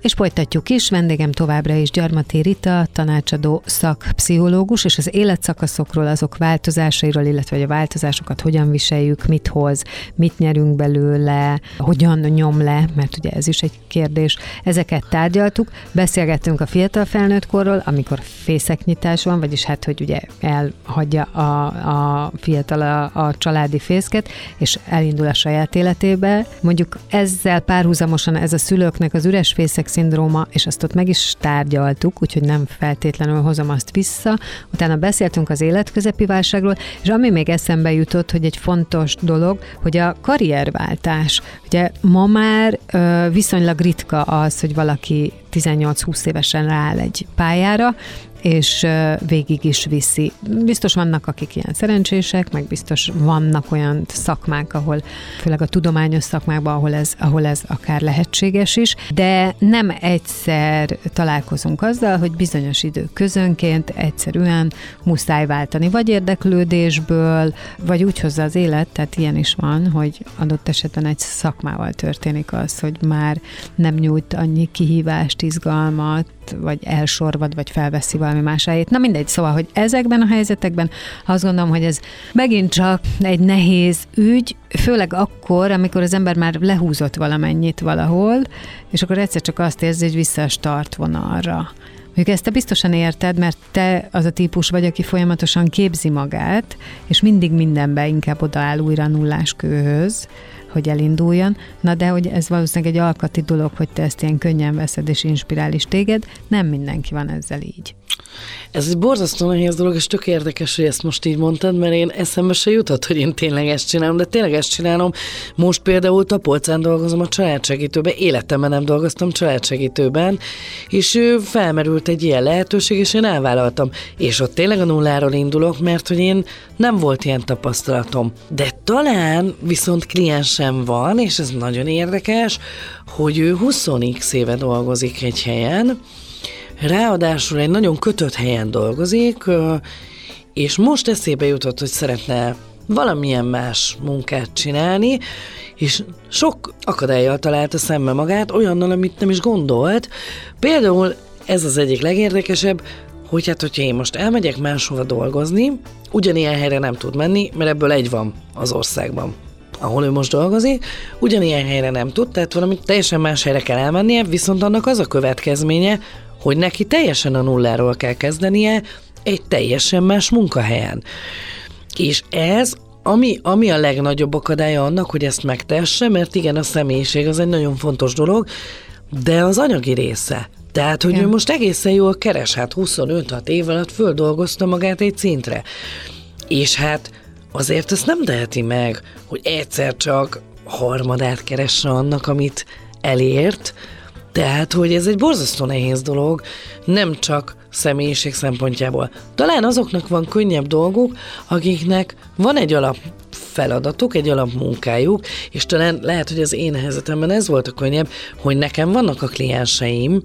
És 0.00 0.12
folytatjuk 0.12 0.68
is, 0.68 0.90
vendégem 0.90 1.32
továbbra 1.32 1.74
is 1.74 1.90
Gyarmati 1.90 2.40
Rita, 2.40 2.86
tanácsadó 2.92 3.62
szakpszichológus, 3.64 4.84
és 4.84 4.98
az 4.98 5.14
életszakaszokról, 5.14 6.06
azok 6.06 6.36
változásairól, 6.36 7.24
illetve 7.24 7.56
hogy 7.56 7.64
a 7.64 7.68
változásokat 7.68 8.40
hogyan 8.40 8.70
viseljük, 8.70 9.26
mit 9.26 9.48
hoz, 9.48 9.82
mit 10.14 10.38
nyerünk 10.38 10.76
belőle, 10.76 11.60
hogyan 11.78 12.18
nyom 12.18 12.62
le, 12.62 12.88
mert 12.94 13.16
ugye 13.16 13.30
ez 13.30 13.46
is 13.46 13.60
egy 13.60 13.78
kérdés. 13.86 14.36
Ezeket 14.64 15.04
tárgyaltuk, 15.10 15.70
beszélgettünk 15.92 16.60
a 16.60 16.66
fiatal 16.66 17.04
felnőtt 17.04 17.46
korról, 17.46 17.82
amikor 17.84 18.20
fészeknyitás 18.22 19.24
van, 19.24 19.40
vagyis 19.40 19.64
hát, 19.64 19.84
hogy 19.84 20.00
ugye 20.00 20.20
elhagyja 20.40 21.22
a, 21.22 21.66
a 22.24 22.32
fiatal 22.36 22.80
a, 22.80 23.26
a 23.26 23.34
családi 23.38 23.78
fészket, 23.78 24.28
és 24.58 24.78
elindul 24.88 25.26
a 25.26 25.34
saját 25.34 25.74
életébe. 25.74 26.46
Mondjuk 26.60 26.98
ezzel 27.08 27.60
párhuzamosan 27.60 28.36
ez 28.36 28.52
a 28.52 28.58
szülőknek 28.58 29.14
az 29.14 29.26
üres 29.26 29.52
fészek 29.52 29.86
szindróma, 29.88 30.46
és 30.50 30.66
azt 30.66 30.82
ott 30.82 30.94
meg 30.94 31.08
is 31.08 31.34
tárgyaltuk, 31.40 32.22
úgyhogy 32.22 32.42
nem 32.42 32.64
feltétlenül 32.66 33.40
hozom 33.40 33.70
azt 33.70 33.90
vissza. 33.90 34.38
Utána 34.72 34.96
beszéltünk 34.96 35.48
az 35.50 35.60
életközepi 35.60 36.26
válságról, 36.26 36.74
és 37.02 37.08
ami 37.08 37.30
még 37.30 37.48
eszembe 37.48 37.92
jutott, 37.92 38.30
hogy 38.30 38.44
egy 38.44 38.56
fontos 38.56 39.14
dolog, 39.20 39.58
hogy 39.82 39.96
a 39.96 40.16
karrierváltás. 40.20 41.42
Ugye 41.66 41.90
ma 42.00 42.26
már 42.26 42.78
ö, 42.92 43.28
viszonylag 43.32 43.80
ritka 43.80 44.22
az, 44.22 44.60
hogy 44.60 44.74
valaki 44.74 45.32
18-20 45.52 46.26
évesen 46.26 46.66
rááll 46.66 46.98
egy 46.98 47.26
pályára, 47.34 47.94
és 48.42 48.86
végig 49.26 49.64
is 49.64 49.84
viszi. 49.84 50.32
Biztos 50.64 50.94
vannak, 50.94 51.26
akik 51.26 51.56
ilyen 51.56 51.74
szerencsések, 51.74 52.52
meg 52.52 52.64
biztos 52.64 53.10
vannak 53.14 53.72
olyan 53.72 54.04
szakmák, 54.08 54.74
ahol, 54.74 55.02
főleg 55.40 55.62
a 55.62 55.66
tudományos 55.66 56.24
szakmákban, 56.24 56.74
ahol 56.74 56.94
ez, 56.94 57.12
ahol 57.18 57.46
ez 57.46 57.60
akár 57.66 58.00
lehetséges 58.00 58.76
is, 58.76 58.94
de 59.14 59.54
nem 59.58 59.96
egyszer 60.00 60.98
találkozunk 61.12 61.82
azzal, 61.82 62.18
hogy 62.18 62.32
bizonyos 62.32 62.82
idő 62.82 63.08
közönként 63.12 63.90
egyszerűen 63.90 64.72
muszáj 65.02 65.46
váltani, 65.46 65.88
vagy 65.88 66.08
érdeklődésből, 66.08 67.54
vagy 67.86 68.04
úgy 68.04 68.18
hozza 68.20 68.42
az 68.42 68.54
élet, 68.54 68.88
tehát 68.88 69.16
ilyen 69.16 69.36
is 69.36 69.54
van, 69.54 69.90
hogy 69.90 70.24
adott 70.38 70.68
esetben 70.68 71.06
egy 71.06 71.18
szakmával 71.18 71.92
történik 71.92 72.52
az, 72.52 72.78
hogy 72.78 73.02
már 73.06 73.40
nem 73.74 73.94
nyújt 73.94 74.34
annyi 74.34 74.68
kihívást, 74.72 75.42
izgalmat, 75.42 76.26
vagy 76.56 76.78
elsorvad, 76.84 77.54
vagy 77.54 77.70
felveszi 77.70 78.18
valami 78.28 78.44
más 78.44 78.64
helyét. 78.64 78.90
Na 78.90 78.98
mindegy, 78.98 79.28
szóval, 79.28 79.52
hogy 79.52 79.66
ezekben 79.72 80.20
a 80.20 80.26
helyzetekben 80.26 80.90
azt 81.26 81.44
gondolom, 81.44 81.70
hogy 81.70 81.84
ez 81.84 82.00
megint 82.32 82.72
csak 82.72 83.00
egy 83.20 83.40
nehéz 83.40 83.98
ügy, 84.14 84.56
főleg 84.68 85.12
akkor, 85.12 85.70
amikor 85.70 86.02
az 86.02 86.14
ember 86.14 86.36
már 86.36 86.54
lehúzott 86.60 87.16
valamennyit 87.16 87.80
valahol, 87.80 88.42
és 88.90 89.02
akkor 89.02 89.18
egyszer 89.18 89.40
csak 89.40 89.58
azt 89.58 89.82
érzi, 89.82 90.04
hogy 90.04 90.14
vissza 90.14 90.42
a 90.42 90.48
startvonalra. 90.48 91.72
Mondjuk 92.18 92.28
ezt 92.36 92.44
te 92.44 92.50
biztosan 92.50 92.92
érted, 92.92 93.38
mert 93.38 93.56
te 93.70 94.08
az 94.12 94.24
a 94.24 94.30
típus 94.30 94.70
vagy, 94.70 94.84
aki 94.84 95.02
folyamatosan 95.02 95.66
képzi 95.66 96.10
magát, 96.10 96.76
és 97.06 97.20
mindig 97.20 97.52
mindenbe 97.52 98.06
inkább 98.08 98.42
odaáll 98.42 98.78
újra 98.78 99.06
nullás 99.06 99.52
kőhöz, 99.52 100.28
hogy 100.72 100.88
elinduljon. 100.88 101.56
Na 101.80 101.94
de 101.94 102.08
hogy 102.08 102.26
ez 102.26 102.48
valószínűleg 102.48 102.94
egy 102.94 103.00
alkati 103.00 103.40
dolog, 103.40 103.70
hogy 103.76 103.88
te 103.88 104.02
ezt 104.02 104.22
ilyen 104.22 104.38
könnyen 104.38 104.74
veszed 104.74 105.08
és 105.08 105.24
inspirál 105.24 105.72
is 105.72 105.84
téged, 105.84 106.24
nem 106.48 106.66
mindenki 106.66 107.14
van 107.14 107.30
ezzel 107.30 107.60
így. 107.60 107.94
Ez 108.70 108.88
egy 108.88 108.98
borzasztó 108.98 109.46
nehéz 109.46 109.74
dolog, 109.74 109.94
és 109.94 110.06
tök 110.06 110.26
érdekes, 110.26 110.76
hogy 110.76 110.84
ezt 110.84 111.02
most 111.02 111.24
így 111.24 111.36
mondtad, 111.36 111.76
mert 111.76 111.92
én 111.92 112.08
eszembe 112.08 112.52
se 112.52 112.70
jutott, 112.70 113.04
hogy 113.04 113.16
én 113.16 113.34
tényleg 113.34 113.68
ezt 113.68 113.88
csinálom, 113.88 114.16
de 114.16 114.24
tényleg 114.24 114.54
ezt 114.54 114.70
csinálom. 114.70 115.12
Most 115.54 115.82
például 115.82 116.24
Tapolcán 116.24 116.80
dolgozom 116.80 117.20
a 117.20 117.28
családsegítőben, 117.28 118.12
életemben 118.16 118.70
nem 118.70 118.84
dolgoztam 118.84 119.30
családsegítőben, 119.30 120.38
és 120.88 121.18
felmerült 121.42 122.08
egy 122.08 122.22
ilyen 122.22 122.42
lehetőség, 122.42 122.98
és 122.98 123.14
én 123.14 123.24
elvállaltam. 123.24 123.90
És 124.16 124.40
ott 124.40 124.54
tényleg 124.54 124.80
a 124.80 124.84
nulláról 124.84 125.32
indulok, 125.32 125.78
mert 125.78 126.08
hogy 126.08 126.18
én 126.18 126.44
nem 126.76 126.96
volt 126.96 127.24
ilyen 127.24 127.44
tapasztalatom. 127.44 128.32
De 128.48 128.70
talán 128.84 129.54
viszont 129.60 130.06
kliensem 130.06 130.84
van, 130.84 131.18
és 131.18 131.38
ez 131.38 131.50
nagyon 131.50 131.86
érdekes, 131.86 132.58
hogy 133.06 133.38
ő 133.38 133.56
20x 133.62 134.32
éve 134.32 134.54
dolgozik 134.56 135.22
egy 135.22 135.42
helyen, 135.42 136.00
Ráadásul 136.80 137.58
egy 137.58 137.70
nagyon 137.70 137.96
kötött 137.96 138.34
helyen 138.34 138.70
dolgozik, 138.70 139.44
és 140.52 140.76
most 140.76 141.08
eszébe 141.08 141.46
jutott, 141.46 141.78
hogy 141.78 141.88
szeretne 141.88 142.56
valamilyen 142.86 143.44
más 143.44 143.96
munkát 144.02 144.48
csinálni, 144.52 145.18
és 145.76 146.02
sok 146.28 146.74
akadályjal 146.80 147.38
találta 147.38 147.78
szembe 147.78 148.12
magát, 148.12 148.50
olyannal, 148.50 148.90
amit 148.90 149.20
nem 149.20 149.30
is 149.30 149.40
gondolt. 149.40 150.08
Például 150.58 151.14
ez 151.46 151.64
az 151.64 151.76
egyik 151.76 152.00
legérdekesebb, 152.00 152.82
hogy 153.28 153.46
hát, 153.46 153.60
hogyha 153.60 153.82
én 153.82 153.94
most 153.94 154.16
elmegyek 154.16 154.58
máshova 154.58 155.04
dolgozni, 155.04 155.80
ugyanilyen 156.10 156.54
helyre 156.54 156.78
nem 156.78 156.94
tud 156.94 157.16
menni, 157.16 157.50
mert 157.56 157.70
ebből 157.70 157.92
egy 157.92 158.10
van 158.10 158.34
az 158.54 158.72
országban 158.72 159.34
ahol 159.80 160.04
ő 160.04 160.10
most 160.10 160.30
dolgozik, 160.30 160.84
ugyanilyen 161.18 161.66
helyre 161.66 161.90
nem 161.90 162.12
tud, 162.12 162.28
tehát 162.28 162.52
valami 162.52 162.78
teljesen 162.84 163.20
más 163.20 163.42
helyre 163.42 163.60
kell 163.60 163.78
elmennie, 163.78 164.24
viszont 164.24 164.62
annak 164.62 164.86
az 164.86 164.98
a 164.98 165.04
következménye, 165.04 166.00
hogy 166.40 166.56
neki 166.56 166.84
teljesen 166.84 167.34
a 167.34 167.42
nulláról 167.42 167.94
kell 167.94 168.14
kezdenie 168.14 168.82
egy 169.22 169.42
teljesen 169.48 170.02
más 170.02 170.30
munkahelyen. 170.30 171.02
És 171.96 172.22
ez 172.30 172.74
ami, 173.02 173.38
ami 173.42 173.70
a 173.70 173.78
legnagyobb 173.78 174.34
akadálya 174.34 174.84
annak, 174.84 175.10
hogy 175.10 175.24
ezt 175.24 175.42
megtesse, 175.42 176.08
mert 176.08 176.34
igen, 176.34 176.56
a 176.56 176.62
személyiség 176.62 177.26
az 177.28 177.38
egy 177.38 177.48
nagyon 177.48 177.76
fontos 177.76 178.14
dolog, 178.14 178.46
de 179.22 179.44
az 179.44 179.58
anyagi 179.58 179.92
része. 179.92 180.48
Tehát, 180.72 181.02
hogy 181.02 181.12
igen. 181.12 181.24
ő 181.24 181.28
most 181.28 181.50
egészen 181.50 181.92
jól 181.92 182.14
keres, 182.18 182.54
hát 182.54 182.72
25-6 182.76 183.48
év 183.48 183.68
alatt 183.68 183.92
földolgozta 183.92 184.66
magát 184.66 185.00
egy 185.00 185.18
szintre. 185.18 185.62
És 186.48 186.74
hát 186.74 187.10
azért 187.52 187.92
ezt 187.92 188.06
nem 188.06 188.24
teheti 188.24 188.62
meg, 188.62 189.02
hogy 189.26 189.40
egyszer 189.44 189.96
csak 189.96 190.40
harmadát 190.64 191.44
keresse 191.44 191.88
annak, 191.88 192.26
amit 192.26 192.66
elért, 193.00 193.74
tehát, 194.32 194.72
hogy 194.72 194.94
ez 194.94 195.06
egy 195.06 195.18
borzasztó 195.18 195.64
nehéz 195.64 196.02
dolog, 196.02 196.42
nem 196.84 197.14
csak 197.18 197.56
személyiség 197.70 198.34
szempontjából. 198.34 199.10
Talán 199.34 199.64
azoknak 199.64 200.08
van 200.08 200.24
könnyebb 200.24 200.66
dolguk, 200.66 201.16
akiknek 201.48 202.16
van 202.36 202.56
egy 202.56 202.72
alap 202.72 202.96
feladatuk, 203.30 204.14
egy 204.14 204.28
alapmunkájuk, 204.28 205.20
és 205.50 205.66
talán 205.66 205.98
lehet, 206.02 206.28
hogy 206.28 206.40
az 206.40 206.52
én 206.52 206.74
helyzetemben 206.74 207.30
ez 207.30 207.48
volt 207.48 207.68
a 207.68 207.72
könnyebb, 207.72 208.08
hogy 208.36 208.56
nekem 208.56 208.92
vannak 208.92 209.22
a 209.22 209.26
klienseim, 209.26 210.20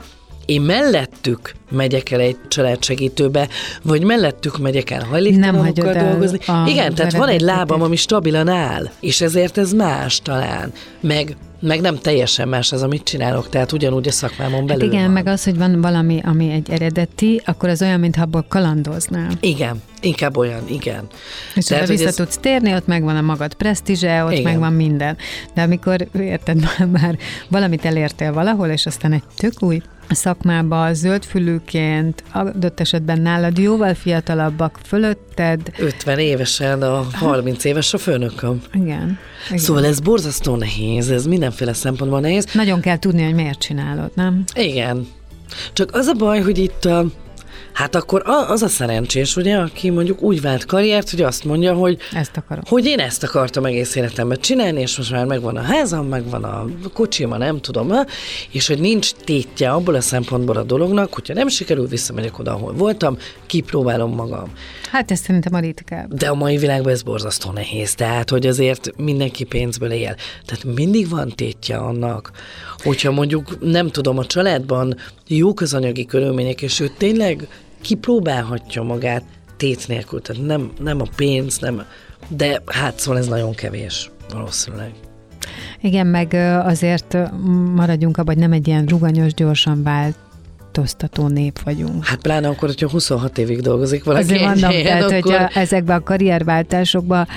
én 0.45 0.61
mellettük 0.61 1.53
megyek 1.69 2.11
el 2.11 2.19
egy 2.19 2.37
családsegítőbe, 2.47 3.47
vagy 3.83 4.03
mellettük 4.03 4.57
megyek 4.57 4.89
el 4.89 5.03
hajléktalanokkal 5.03 5.93
dolgozni. 5.93 6.39
Igen, 6.65 6.95
tehát 6.95 7.13
van 7.13 7.27
egy 7.27 7.41
lábam, 7.41 7.81
ami 7.81 7.95
stabilan 7.95 8.47
áll, 8.47 8.89
és 8.99 9.21
ezért 9.21 9.57
ez 9.57 9.73
más 9.73 10.19
talán. 10.21 10.71
Meg 11.01 11.35
meg 11.63 11.81
nem 11.81 11.97
teljesen 11.97 12.47
más 12.47 12.71
az, 12.71 12.81
amit 12.81 13.03
csinálok, 13.03 13.49
tehát 13.49 13.71
ugyanúgy 13.71 14.07
a 14.07 14.11
szakmámon 14.11 14.65
belül 14.65 14.83
hát 14.83 14.93
igen, 14.93 15.03
van. 15.03 15.13
meg 15.13 15.27
az, 15.27 15.43
hogy 15.43 15.57
van 15.57 15.81
valami, 15.81 16.21
ami 16.23 16.51
egy 16.51 16.69
eredeti, 16.69 17.41
akkor 17.45 17.69
az 17.69 17.81
olyan, 17.81 17.99
mintha 17.99 18.21
abból 18.21 18.45
kalandoznál. 18.47 19.31
Igen, 19.39 19.81
inkább 20.03 20.37
olyan, 20.37 20.67
igen. 20.67 21.07
És 21.55 21.65
tehát, 21.65 21.87
vissza 21.87 22.07
ez... 22.07 22.15
tudsz 22.15 22.37
térni, 22.37 22.73
ott 22.73 22.87
megvan 22.87 23.15
a 23.15 23.21
magad 23.21 23.53
presztízse, 23.53 24.23
ott 24.23 24.31
igen. 24.31 24.43
megvan 24.43 24.73
minden. 24.73 25.17
De 25.53 25.61
amikor, 25.61 26.07
érted, 26.19 26.59
már, 26.77 26.87
már 26.87 27.17
valamit 27.47 27.85
elértél 27.85 28.33
valahol, 28.33 28.67
és 28.67 28.85
aztán 28.85 29.11
egy 29.11 29.23
tök 29.37 29.53
új 29.59 29.81
szakmába 30.09 30.93
zöldfülűként, 30.93 32.23
adott 32.31 32.79
esetben 32.79 33.21
nálad 33.21 33.57
jóval 33.57 33.93
fiatalabbak 33.93 34.79
fölötted. 34.85 35.59
50 35.77 36.19
évesen, 36.19 36.81
a 36.81 37.07
30 37.11 37.63
éves 37.63 37.93
a 37.93 37.97
főnököm. 37.97 38.61
Igen. 38.73 39.19
Igen. 39.47 39.57
Szóval 39.57 39.85
ez 39.85 39.99
borzasztó 39.99 40.55
nehéz, 40.55 41.09
ez 41.09 41.25
mindenféle 41.25 41.73
szempontból 41.73 42.19
nehéz. 42.19 42.45
Nagyon 42.53 42.79
kell 42.79 42.99
tudni, 42.99 43.23
hogy 43.23 43.33
miért 43.33 43.59
csinálod, 43.59 44.11
nem? 44.15 44.43
Igen. 44.53 45.07
Csak 45.73 45.95
az 45.95 46.05
a 46.07 46.13
baj, 46.13 46.41
hogy 46.41 46.57
itt 46.57 46.87
Hát 47.73 47.95
akkor 47.95 48.21
az 48.25 48.61
a 48.61 48.67
szerencsés, 48.67 49.35
ugye, 49.35 49.57
aki 49.57 49.89
mondjuk 49.89 50.21
úgy 50.21 50.41
vált 50.41 50.65
karriert, 50.65 51.09
hogy 51.09 51.21
azt 51.21 51.43
mondja, 51.43 51.73
hogy, 51.73 51.97
ezt 52.13 52.37
akarom. 52.37 52.63
hogy 52.67 52.85
én 52.85 52.99
ezt 52.99 53.23
akartam 53.23 53.65
egész 53.65 53.95
életemben 53.95 54.39
csinálni, 54.39 54.81
és 54.81 54.97
most 54.97 55.11
már 55.11 55.25
megvan 55.25 55.57
a 55.57 55.61
házam, 55.61 56.07
megvan 56.07 56.43
a 56.43 56.65
kocsima, 56.93 57.37
nem 57.37 57.61
tudom, 57.61 57.93
és 58.51 58.67
hogy 58.67 58.79
nincs 58.79 59.11
tétje 59.11 59.71
abból 59.71 59.95
a 59.95 60.01
szempontból 60.01 60.57
a 60.57 60.63
dolognak, 60.63 61.13
hogyha 61.13 61.33
nem 61.33 61.47
sikerül, 61.47 61.87
visszamegyek 61.87 62.39
oda, 62.39 62.51
ahol 62.51 62.73
voltam, 62.73 63.17
kipróbálom 63.45 64.15
magam. 64.15 64.51
Hát 64.91 65.11
ez 65.11 65.19
szerintem 65.19 65.53
a 65.53 65.59
ritkább. 65.59 66.13
De 66.13 66.27
a 66.27 66.35
mai 66.35 66.57
világban 66.57 66.91
ez 66.91 67.01
borzasztó 67.01 67.51
nehéz, 67.51 67.95
tehát 67.95 68.29
hogy 68.29 68.47
azért 68.47 68.97
mindenki 68.97 69.43
pénzből 69.43 69.91
él. 69.91 70.15
Tehát 70.45 70.75
mindig 70.75 71.09
van 71.09 71.29
tétje 71.29 71.77
annak, 71.77 72.31
hogyha 72.77 73.11
mondjuk 73.11 73.71
nem 73.71 73.89
tudom, 73.89 74.17
a 74.17 74.25
családban 74.25 74.95
jók 75.27 75.61
az 75.61 75.73
anyagi 75.73 76.05
körülmények, 76.05 76.61
és 76.61 76.79
ő 76.79 76.91
tényleg 76.97 77.47
kipróbálhatja 77.83 78.83
magát 78.83 79.23
tét 79.57 79.87
nélkül, 79.87 80.21
tehát 80.21 80.45
nem, 80.45 80.71
nem 80.79 81.01
a 81.01 81.05
pénz, 81.15 81.59
nem, 81.59 81.83
de 82.27 82.61
hát 82.65 82.99
szóval 82.99 83.19
ez 83.19 83.27
nagyon 83.27 83.53
kevés 83.53 84.11
valószínűleg. 84.31 84.91
Igen, 85.81 86.07
meg 86.07 86.33
azért 86.63 87.17
maradjunk 87.75 88.17
abban, 88.17 88.33
hogy 88.33 88.43
nem 88.43 88.51
egy 88.51 88.67
ilyen 88.67 88.85
ruganyos, 88.85 89.33
gyorsan 89.33 89.83
változtató 89.83 91.27
nép 91.27 91.59
vagyunk. 91.63 92.05
Hát 92.05 92.21
pláne 92.21 92.47
akkor, 92.47 92.67
hogyha 92.67 92.89
26 92.89 93.37
évig 93.37 93.61
dolgozik 93.61 94.03
valaki 94.03 94.23
Azért 94.23 94.41
mondom, 94.41 94.69
helyen, 94.69 94.85
tehát, 94.85 95.03
akkor... 95.03 95.21
hogy 95.21 95.33
a, 95.33 95.59
ezekben 95.59 95.97
a 95.97 96.03
karrierváltásokban 96.03 97.27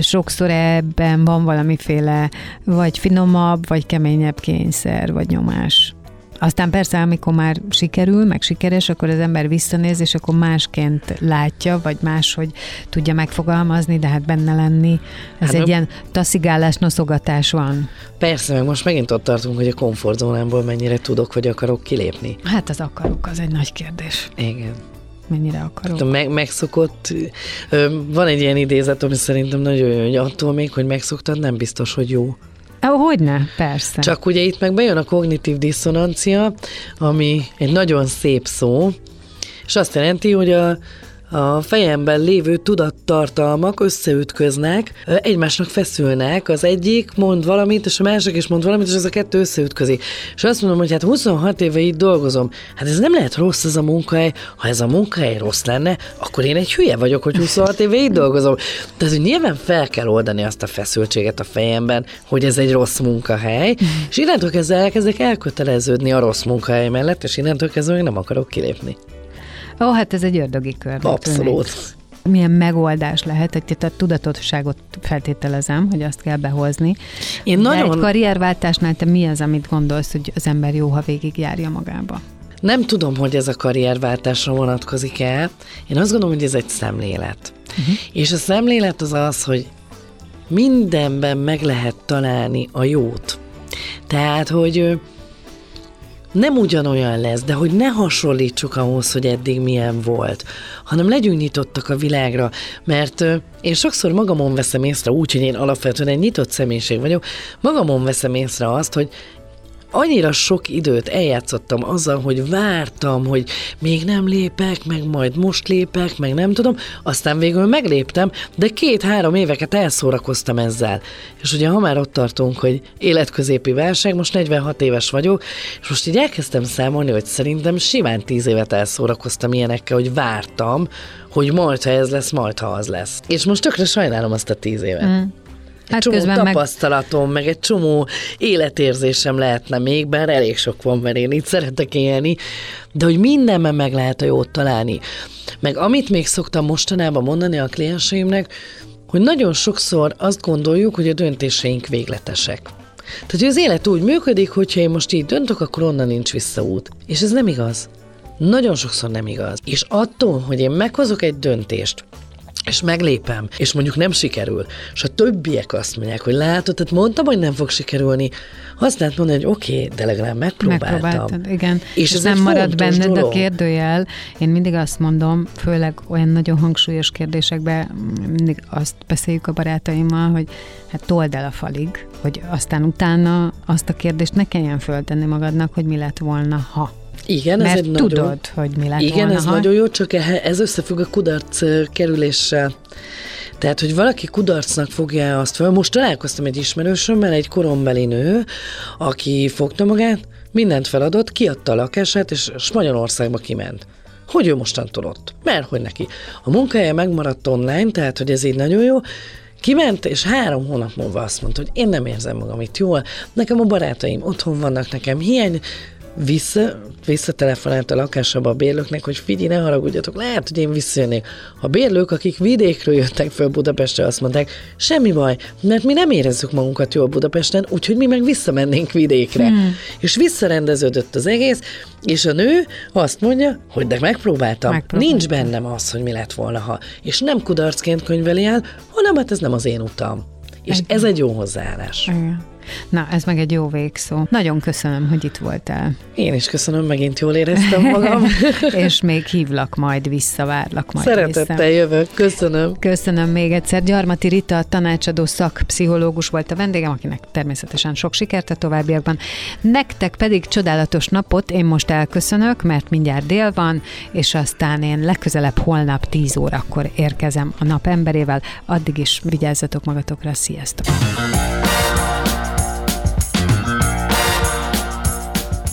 sokszor 0.00 0.50
ebben 0.50 1.24
van 1.24 1.44
valamiféle 1.44 2.30
vagy 2.64 2.98
finomabb, 2.98 3.68
vagy 3.68 3.86
keményebb 3.86 4.40
kényszer, 4.40 5.12
vagy 5.12 5.28
nyomás. 5.28 5.94
Aztán 6.38 6.70
persze, 6.70 7.00
amikor 7.00 7.34
már 7.34 7.60
sikerül, 7.70 8.24
meg 8.24 8.42
sikeres, 8.42 8.88
akkor 8.88 9.08
az 9.08 9.18
ember 9.18 9.48
visszanéz, 9.48 10.00
és 10.00 10.14
akkor 10.14 10.34
másként 10.38 11.14
látja, 11.20 11.80
vagy 11.82 11.96
máshogy 12.00 12.50
tudja 12.88 13.14
megfogalmazni, 13.14 13.98
de 13.98 14.08
hát 14.08 14.24
benne 14.26 14.54
lenni. 14.54 15.00
Ez 15.38 15.46
Hát 15.46 15.50
egy 15.54 15.58
nem- 15.58 15.66
ilyen 15.68 15.88
taszigálás, 16.12 16.76
noszogatás 16.76 17.50
van. 17.50 17.88
Persze, 18.18 18.52
meg 18.54 18.64
most 18.64 18.84
megint 18.84 19.10
ott 19.10 19.24
tartunk, 19.24 19.56
hogy 19.56 19.68
a 19.68 19.74
komfortzónámból 19.74 20.62
mennyire 20.62 20.96
tudok, 20.98 21.34
vagy 21.34 21.46
akarok 21.46 21.82
kilépni. 21.82 22.36
Hát 22.44 22.68
az 22.68 22.80
akarok, 22.80 23.26
az 23.26 23.40
egy 23.40 23.52
nagy 23.52 23.72
kérdés. 23.72 24.28
Igen. 24.36 24.72
Mennyire 25.28 25.60
akarok. 25.60 26.00
A 26.00 26.04
meg, 26.04 26.28
megszokott, 26.28 27.14
van 28.06 28.26
egy 28.26 28.40
ilyen 28.40 28.56
idézet, 28.56 29.02
ami 29.02 29.14
szerintem 29.14 29.60
nagyon 29.60 29.88
jó, 29.88 30.02
hogy 30.02 30.16
attól 30.16 30.52
még, 30.52 30.72
hogy 30.72 30.86
megszoktad, 30.86 31.38
nem 31.38 31.56
biztos, 31.56 31.94
hogy 31.94 32.10
jó. 32.10 32.36
Ó, 32.82 32.96
hogyne, 32.96 33.48
persze. 33.56 34.00
Csak 34.02 34.26
ugye 34.26 34.40
itt 34.40 34.60
meg 34.60 34.74
bejön 34.74 34.96
a 34.96 35.04
kognitív 35.04 35.56
diszonancia, 35.58 36.52
ami 36.98 37.42
egy 37.58 37.72
nagyon 37.72 38.06
szép 38.06 38.46
szó, 38.46 38.90
és 39.66 39.76
azt 39.76 39.94
jelenti, 39.94 40.32
hogy 40.32 40.52
a, 40.52 40.78
a 41.30 41.60
fejemben 41.60 42.20
lévő 42.20 42.56
tudattartalmak 42.56 43.80
összeütköznek, 43.80 44.92
egymásnak 45.04 45.68
feszülnek, 45.68 46.48
az 46.48 46.64
egyik 46.64 47.10
mond 47.16 47.44
valamit, 47.44 47.86
és 47.86 48.00
a 48.00 48.02
másik 48.02 48.36
is 48.36 48.46
mond 48.46 48.64
valamit, 48.64 48.86
és 48.86 48.94
ez 48.94 49.04
a 49.04 49.08
kettő 49.08 49.38
összeütközik. 49.38 50.02
És 50.34 50.44
azt 50.44 50.60
mondom, 50.60 50.78
hogy 50.78 50.90
hát 50.90 51.02
26 51.02 51.60
éve 51.60 51.80
itt 51.80 51.96
dolgozom, 51.96 52.50
hát 52.74 52.88
ez 52.88 52.98
nem 52.98 53.12
lehet 53.12 53.34
rossz 53.34 53.64
ez 53.64 53.76
a 53.76 53.82
munkahely, 53.82 54.32
ha 54.56 54.68
ez 54.68 54.80
a 54.80 54.86
munkahely 54.86 55.38
rossz 55.38 55.64
lenne, 55.64 55.98
akkor 56.18 56.44
én 56.44 56.56
egy 56.56 56.74
hülye 56.74 56.96
vagyok, 56.96 57.22
hogy 57.22 57.36
26 57.36 57.80
éve 57.80 57.96
itt 57.96 58.12
dolgozom. 58.12 58.54
Tehát, 58.96 59.14
hogy 59.14 59.24
nyilván 59.24 59.54
fel 59.54 59.88
kell 59.88 60.06
oldani 60.06 60.42
azt 60.42 60.62
a 60.62 60.66
feszültséget 60.66 61.40
a 61.40 61.44
fejemben, 61.44 62.06
hogy 62.26 62.44
ez 62.44 62.58
egy 62.58 62.72
rossz 62.72 62.98
munkahely, 62.98 63.76
és 64.08 64.16
innentől 64.16 64.50
kezdve 64.50 64.76
elkezdek 64.76 65.18
elköteleződni 65.18 66.12
a 66.12 66.18
rossz 66.18 66.42
munkahely 66.42 66.88
mellett, 66.88 67.24
és 67.24 67.36
innentől 67.36 67.70
kezdve 67.70 67.94
még 67.94 68.02
nem 68.02 68.16
akarok 68.16 68.48
kilépni. 68.48 68.96
Ó, 69.80 69.92
hát 69.92 70.12
ez 70.12 70.22
egy 70.22 70.38
ördögi 70.38 70.76
kör. 70.78 70.98
Abszolút. 71.02 71.94
Milyen 72.22 72.50
megoldás 72.50 73.22
lehet, 73.22 73.52
hogy 73.52 73.76
a 73.80 73.96
tudatosságot 73.96 74.76
feltételezem, 75.00 75.88
hogy 75.90 76.02
azt 76.02 76.22
kell 76.22 76.36
behozni. 76.36 76.94
Én 77.44 77.56
De 77.56 77.68
nagyon 77.68 77.92
egy 77.92 77.98
karrierváltásnál 77.98 78.94
te 78.94 79.04
mi 79.04 79.26
az, 79.26 79.40
amit 79.40 79.68
gondolsz, 79.68 80.12
hogy 80.12 80.32
az 80.34 80.46
ember 80.46 80.74
jó, 80.74 80.88
ha 80.88 81.00
végigjárja 81.00 81.70
magába? 81.70 82.20
nem 82.60 82.86
tudom, 82.86 83.16
hogy 83.16 83.36
ez 83.36 83.48
a 83.48 83.54
karrierváltásra 83.54 84.52
vonatkozik 84.54 85.20
el. 85.20 85.50
Én 85.86 85.98
azt 85.98 86.10
gondolom, 86.10 86.34
hogy 86.34 86.44
ez 86.44 86.54
egy 86.54 86.68
szemlélet. 86.68 87.52
Uh-huh. 87.70 87.94
És 88.12 88.32
a 88.32 88.36
szemlélet 88.36 89.00
az 89.00 89.12
az, 89.12 89.42
hogy 89.42 89.66
mindenben 90.48 91.38
meg 91.38 91.62
lehet 91.62 91.94
találni 92.06 92.68
a 92.72 92.84
jót. 92.84 93.38
Tehát, 94.06 94.48
hogy 94.48 95.00
nem 96.36 96.56
ugyanolyan 96.56 97.20
lesz, 97.20 97.42
de 97.42 97.52
hogy 97.52 97.70
ne 97.70 97.86
hasonlítsuk 97.86 98.76
ahhoz, 98.76 99.12
hogy 99.12 99.26
eddig 99.26 99.60
milyen 99.60 100.00
volt, 100.00 100.44
hanem 100.84 101.08
legyünk 101.08 101.38
nyitottak 101.38 101.88
a 101.88 101.96
világra, 101.96 102.50
mert 102.84 103.24
én 103.60 103.74
sokszor 103.74 104.12
magamon 104.12 104.54
veszem 104.54 104.84
észre, 104.84 105.10
úgy, 105.10 105.32
hogy 105.32 105.40
én 105.40 105.54
alapvetően 105.54 106.08
egy 106.08 106.18
nyitott 106.18 106.50
személyiség 106.50 107.00
vagyok, 107.00 107.24
magamon 107.60 108.04
veszem 108.04 108.34
észre 108.34 108.72
azt, 108.72 108.94
hogy 108.94 109.08
annyira 109.96 110.32
sok 110.32 110.68
időt 110.68 111.08
eljátszottam 111.08 111.84
azzal, 111.84 112.20
hogy 112.20 112.48
vártam, 112.48 113.26
hogy 113.26 113.48
még 113.78 114.04
nem 114.04 114.28
lépek, 114.28 114.84
meg 114.84 115.04
majd 115.04 115.36
most 115.36 115.68
lépek, 115.68 116.18
meg 116.18 116.34
nem 116.34 116.52
tudom, 116.52 116.76
aztán 117.02 117.38
végül 117.38 117.66
megléptem, 117.66 118.30
de 118.56 118.68
két-három 118.68 119.34
éveket 119.34 119.74
elszórakoztam 119.74 120.58
ezzel. 120.58 121.00
És 121.42 121.52
ugye 121.52 121.68
ha 121.68 121.78
már 121.78 121.98
ott 121.98 122.12
tartunk, 122.12 122.58
hogy 122.58 122.80
életközépi 122.98 123.72
válság, 123.72 124.14
most 124.14 124.34
46 124.34 124.80
éves 124.80 125.10
vagyok, 125.10 125.42
és 125.80 125.88
most 125.88 126.06
így 126.06 126.16
elkezdtem 126.16 126.64
számolni, 126.64 127.10
hogy 127.10 127.26
szerintem 127.26 127.76
simán 127.76 128.24
10 128.24 128.46
évet 128.46 128.72
elszórakoztam 128.72 129.52
ilyenekkel, 129.52 129.96
hogy 129.96 130.14
vártam, 130.14 130.88
hogy 131.30 131.52
majd 131.52 131.82
ha 131.82 131.90
ez 131.90 132.10
lesz, 132.10 132.30
majd 132.30 132.58
ha 132.58 132.66
az 132.66 132.86
lesz. 132.86 133.20
És 133.26 133.44
most 133.44 133.62
tökre 133.62 133.84
sajnálom 133.84 134.32
azt 134.32 134.50
a 134.50 134.54
10 134.54 134.82
évet. 134.82 135.08
Mm. 135.08 135.22
Hát 135.88 136.02
csomó 136.02 136.16
közben 136.16 136.44
tapasztalatom, 136.44 137.30
meg... 137.30 137.32
meg 137.32 137.46
egy 137.46 137.58
csomó 137.58 138.08
életérzésem 138.38 139.38
lehetne 139.38 139.78
még, 139.78 140.06
bár 140.06 140.28
elég 140.28 140.56
sok 140.56 140.82
van, 140.82 140.98
mert 140.98 141.16
én 141.16 141.30
itt 141.30 141.46
szeretek 141.46 141.94
élni, 141.94 142.36
de 142.92 143.04
hogy 143.04 143.18
mindenben 143.18 143.74
meg 143.74 143.92
lehet 143.92 144.22
a 144.22 144.24
jót 144.24 144.50
találni. 144.50 145.00
Meg 145.60 145.76
amit 145.76 146.08
még 146.08 146.26
szoktam 146.26 146.64
mostanában 146.64 147.22
mondani 147.22 147.58
a 147.58 147.66
klienseimnek, 147.66 148.52
hogy 149.08 149.20
nagyon 149.20 149.52
sokszor 149.52 150.14
azt 150.18 150.40
gondoljuk, 150.40 150.94
hogy 150.94 151.08
a 151.08 151.12
döntéseink 151.12 151.86
végletesek. 151.86 152.60
Tehát, 153.14 153.30
hogy 153.30 153.44
az 153.44 153.56
élet 153.56 153.86
úgy 153.86 154.02
működik, 154.02 154.50
hogyha 154.50 154.80
én 154.80 154.90
most 154.90 155.12
így 155.12 155.24
döntök, 155.24 155.60
akkor 155.60 155.82
onnan 155.82 156.06
nincs 156.06 156.32
visszaút. 156.32 156.90
És 157.06 157.22
ez 157.22 157.30
nem 157.30 157.46
igaz. 157.46 157.88
Nagyon 158.38 158.74
sokszor 158.74 159.10
nem 159.10 159.26
igaz. 159.26 159.58
És 159.64 159.84
attól, 159.88 160.38
hogy 160.38 160.60
én 160.60 160.70
meghozok 160.70 161.22
egy 161.22 161.38
döntést, 161.38 162.04
és 162.66 162.82
meglépem, 162.82 163.48
és 163.56 163.72
mondjuk 163.72 163.96
nem 163.96 164.10
sikerül, 164.10 164.66
és 164.94 165.02
a 165.02 165.08
többiek 165.08 165.72
azt 165.72 165.96
mondják, 165.96 166.20
hogy 166.20 166.32
látod, 166.32 166.74
tehát 166.74 166.92
mondtam, 166.92 167.24
hogy 167.24 167.38
nem 167.38 167.52
fog 167.52 167.70
sikerülni, 167.70 168.30
azt 168.78 168.98
lehet 168.98 169.16
mondani, 169.16 169.42
hogy 169.42 169.52
oké, 169.54 169.74
okay, 169.74 169.96
de 169.96 170.04
legalább 170.04 170.36
megpróbáltam. 170.36 171.00
Megpróbáltad, 171.00 171.52
igen. 171.52 171.80
És 171.94 172.12
ez 172.12 172.22
nem 172.22 172.42
marad 172.42 172.74
benned 172.74 173.06
dolog. 173.06 173.24
a 173.24 173.28
kérdőjel. 173.28 174.06
Én 174.38 174.48
mindig 174.48 174.74
azt 174.74 174.98
mondom, 174.98 175.46
főleg 175.56 176.00
olyan 176.08 176.28
nagyon 176.28 176.58
hangsúlyos 176.58 177.10
kérdésekben, 177.10 177.86
mindig 178.28 178.62
azt 178.70 178.94
beszéljük 179.06 179.46
a 179.46 179.52
barátaimmal, 179.52 180.30
hogy 180.30 180.48
hát 180.86 181.06
told 181.06 181.34
el 181.34 181.44
a 181.44 181.50
falig, 181.50 182.06
hogy 182.20 182.40
aztán 182.48 182.82
utána 182.82 183.52
azt 183.66 183.88
a 183.88 183.94
kérdést 183.94 184.34
ne 184.34 184.44
kelljen 184.44 184.78
föltenni 184.78 185.24
magadnak, 185.24 185.74
hogy 185.74 185.84
mi 185.84 185.96
lett 185.96 186.18
volna, 186.18 186.66
ha. 186.70 186.92
Igen, 187.26 187.60
ez 187.60 187.76
egy 187.76 187.90
tudod, 187.92 188.12
nagyon... 188.12 188.40
hogy 188.54 188.76
mi 188.76 188.88
lett 188.88 189.00
Igen, 189.00 189.16
volna, 189.16 189.34
ez 189.34 189.44
ha. 189.44 189.50
nagyon 189.50 189.72
jó, 189.72 189.88
csak 189.88 190.12
ez 190.12 190.60
összefügg 190.60 191.00
a 191.00 191.06
kudarc 191.06 191.62
kerüléssel. 191.92 192.74
Tehát, 193.58 193.80
hogy 193.80 193.94
valaki 193.94 194.26
kudarcnak 194.26 194.90
fogja 194.90 195.40
azt 195.40 195.56
fel. 195.56 195.70
Most 195.70 195.92
találkoztam 195.92 196.44
egy 196.44 196.56
ismerősömmel, 196.56 197.32
egy 197.32 197.48
korombeli 197.48 198.06
nő, 198.06 198.44
aki 198.98 199.48
fogta 199.48 199.84
magát, 199.84 200.20
mindent 200.50 200.86
feladott, 200.86 201.32
kiadta 201.32 201.72
a 201.72 201.74
lakását, 201.74 202.30
és 202.30 202.52
Spanyolországba 202.58 203.38
kiment. 203.38 203.86
Hogy 204.28 204.46
ő 204.46 204.54
mostantól 204.54 205.04
ott? 205.04 205.34
Mert 205.42 205.68
hogy 205.68 205.80
neki. 205.80 206.06
A 206.44 206.50
munkahelye 206.50 206.92
megmaradt 206.92 207.46
online, 207.46 207.90
tehát, 207.90 208.18
hogy 208.18 208.30
ez 208.30 208.44
így 208.44 208.56
nagyon 208.56 208.82
jó, 208.82 208.96
Kiment, 209.60 210.04
és 210.04 210.22
három 210.22 210.66
hónap 210.66 210.96
múlva 210.96 211.22
azt 211.22 211.42
mondta, 211.42 211.60
hogy 211.60 211.70
én 211.74 211.88
nem 211.88 212.06
érzem 212.06 212.36
magam 212.36 212.60
itt 212.60 212.76
jól, 212.76 213.02
nekem 213.32 213.60
a 213.60 213.64
barátaim 213.64 214.22
otthon 214.22 214.60
vannak, 214.60 214.90
nekem 214.90 215.18
hiány, 215.18 215.60
vissza, 216.24 216.80
visszatelefonált 217.06 217.90
a 217.90 217.94
lakásába 217.94 218.50
a 218.50 218.54
bérlőknek, 218.54 219.04
hogy 219.04 219.16
figyelj, 219.16 219.46
ne 219.46 219.62
haragudjatok, 219.62 220.16
lehet, 220.16 220.48
hogy 220.48 220.58
én 220.58 220.72
visszajönnék. 220.72 221.26
A 221.60 221.66
bérlők, 221.66 222.10
akik 222.10 222.38
vidékről 222.38 222.94
jöttek 222.94 223.30
föl 223.30 223.48
Budapestre, 223.48 224.06
azt 224.06 224.20
mondták, 224.20 224.50
semmi 224.76 225.12
baj, 225.12 225.36
mert 225.60 225.82
mi 225.84 225.92
nem 225.92 226.10
érezzük 226.10 226.52
magunkat 226.52 226.94
jól 226.94 227.06
Budapesten, 227.06 227.66
úgyhogy 227.68 227.96
mi 227.96 228.06
meg 228.06 228.24
visszamennénk 228.24 228.92
vidékre. 228.92 229.46
Hmm. 229.46 229.74
És 229.98 230.16
visszarendeződött 230.16 231.14
az 231.14 231.26
egész, 231.26 231.60
és 232.02 232.24
a 232.24 232.32
nő 232.32 232.66
azt 232.92 233.20
mondja, 233.20 233.58
hogy 233.70 233.86
de 233.86 233.98
megpróbáltam, 234.00 234.72
Megpróbáltam. 234.72 235.10
nincs 235.10 235.28
bennem 235.28 235.66
az, 235.66 235.90
hogy 235.90 236.02
mi 236.02 236.12
lett 236.12 236.32
volna, 236.32 236.58
ha. 236.58 236.78
És 237.02 237.20
nem 237.20 237.42
kudarcként 237.42 238.02
könyveli 238.02 238.44
el, 238.44 238.64
hanem 238.90 239.16
hát 239.16 239.30
ez 239.30 239.38
nem 239.38 239.52
az 239.52 239.64
én 239.64 239.80
utam. 239.80 240.24
És 240.64 240.78
ez 240.86 241.04
egy 241.04 241.18
jó 241.18 241.32
hozzáállás. 241.32 242.06
Igen. 242.06 242.54
Na, 242.88 243.06
ez 243.10 243.24
meg 243.24 243.38
egy 243.38 243.52
jó 243.52 243.68
végszó. 243.68 244.26
Nagyon 244.30 244.60
köszönöm, 244.60 245.08
hogy 245.08 245.24
itt 245.24 245.36
voltál. 245.36 245.90
Én 246.14 246.34
is 246.34 246.46
köszönöm, 246.46 246.84
megint 246.84 247.18
jól 247.18 247.34
éreztem 247.34 247.82
magam. 247.82 248.24
És 248.86 249.00
még 249.00 249.26
hívlak 249.26 249.74
majd 249.74 250.08
vissza, 250.08 250.44
várlak 250.44 250.92
majd 250.92 251.06
Szeretettel 251.06 251.56
vissza. 251.56 251.68
jövök, 251.68 252.08
köszönöm. 252.14 252.78
Köszönöm 252.78 253.30
még 253.30 253.52
egyszer. 253.52 253.82
Gyarmati 253.82 254.28
Rita, 254.28 254.62
tanácsadó 254.62 255.24
szakpszichológus 255.24 256.28
volt 256.28 256.50
a 256.50 256.56
vendégem, 256.56 256.90
akinek 256.90 257.20
természetesen 257.32 257.94
sok 257.94 258.14
sikert 258.14 258.50
a 258.50 258.54
továbbiakban. 258.54 259.18
Nektek 259.60 260.14
pedig 260.16 260.46
csodálatos 260.46 261.06
napot, 261.06 261.50
én 261.50 261.64
most 261.64 261.90
elköszönök, 261.90 262.62
mert 262.62 262.90
mindjárt 262.90 263.26
dél 263.26 263.52
van, 263.54 263.82
és 264.12 264.34
aztán 264.34 264.82
én 264.82 264.98
legközelebb 265.00 265.58
holnap 265.58 266.08
10 266.08 266.36
órakor 266.36 266.90
érkezem 266.94 267.54
a 267.58 267.64
nap 267.64 267.86
emberével. 267.86 268.42
Addig 268.64 268.98
is 268.98 269.20
vigyázzatok 269.24 269.84
magatokra, 269.84 270.34
sziasztok! 270.34 270.86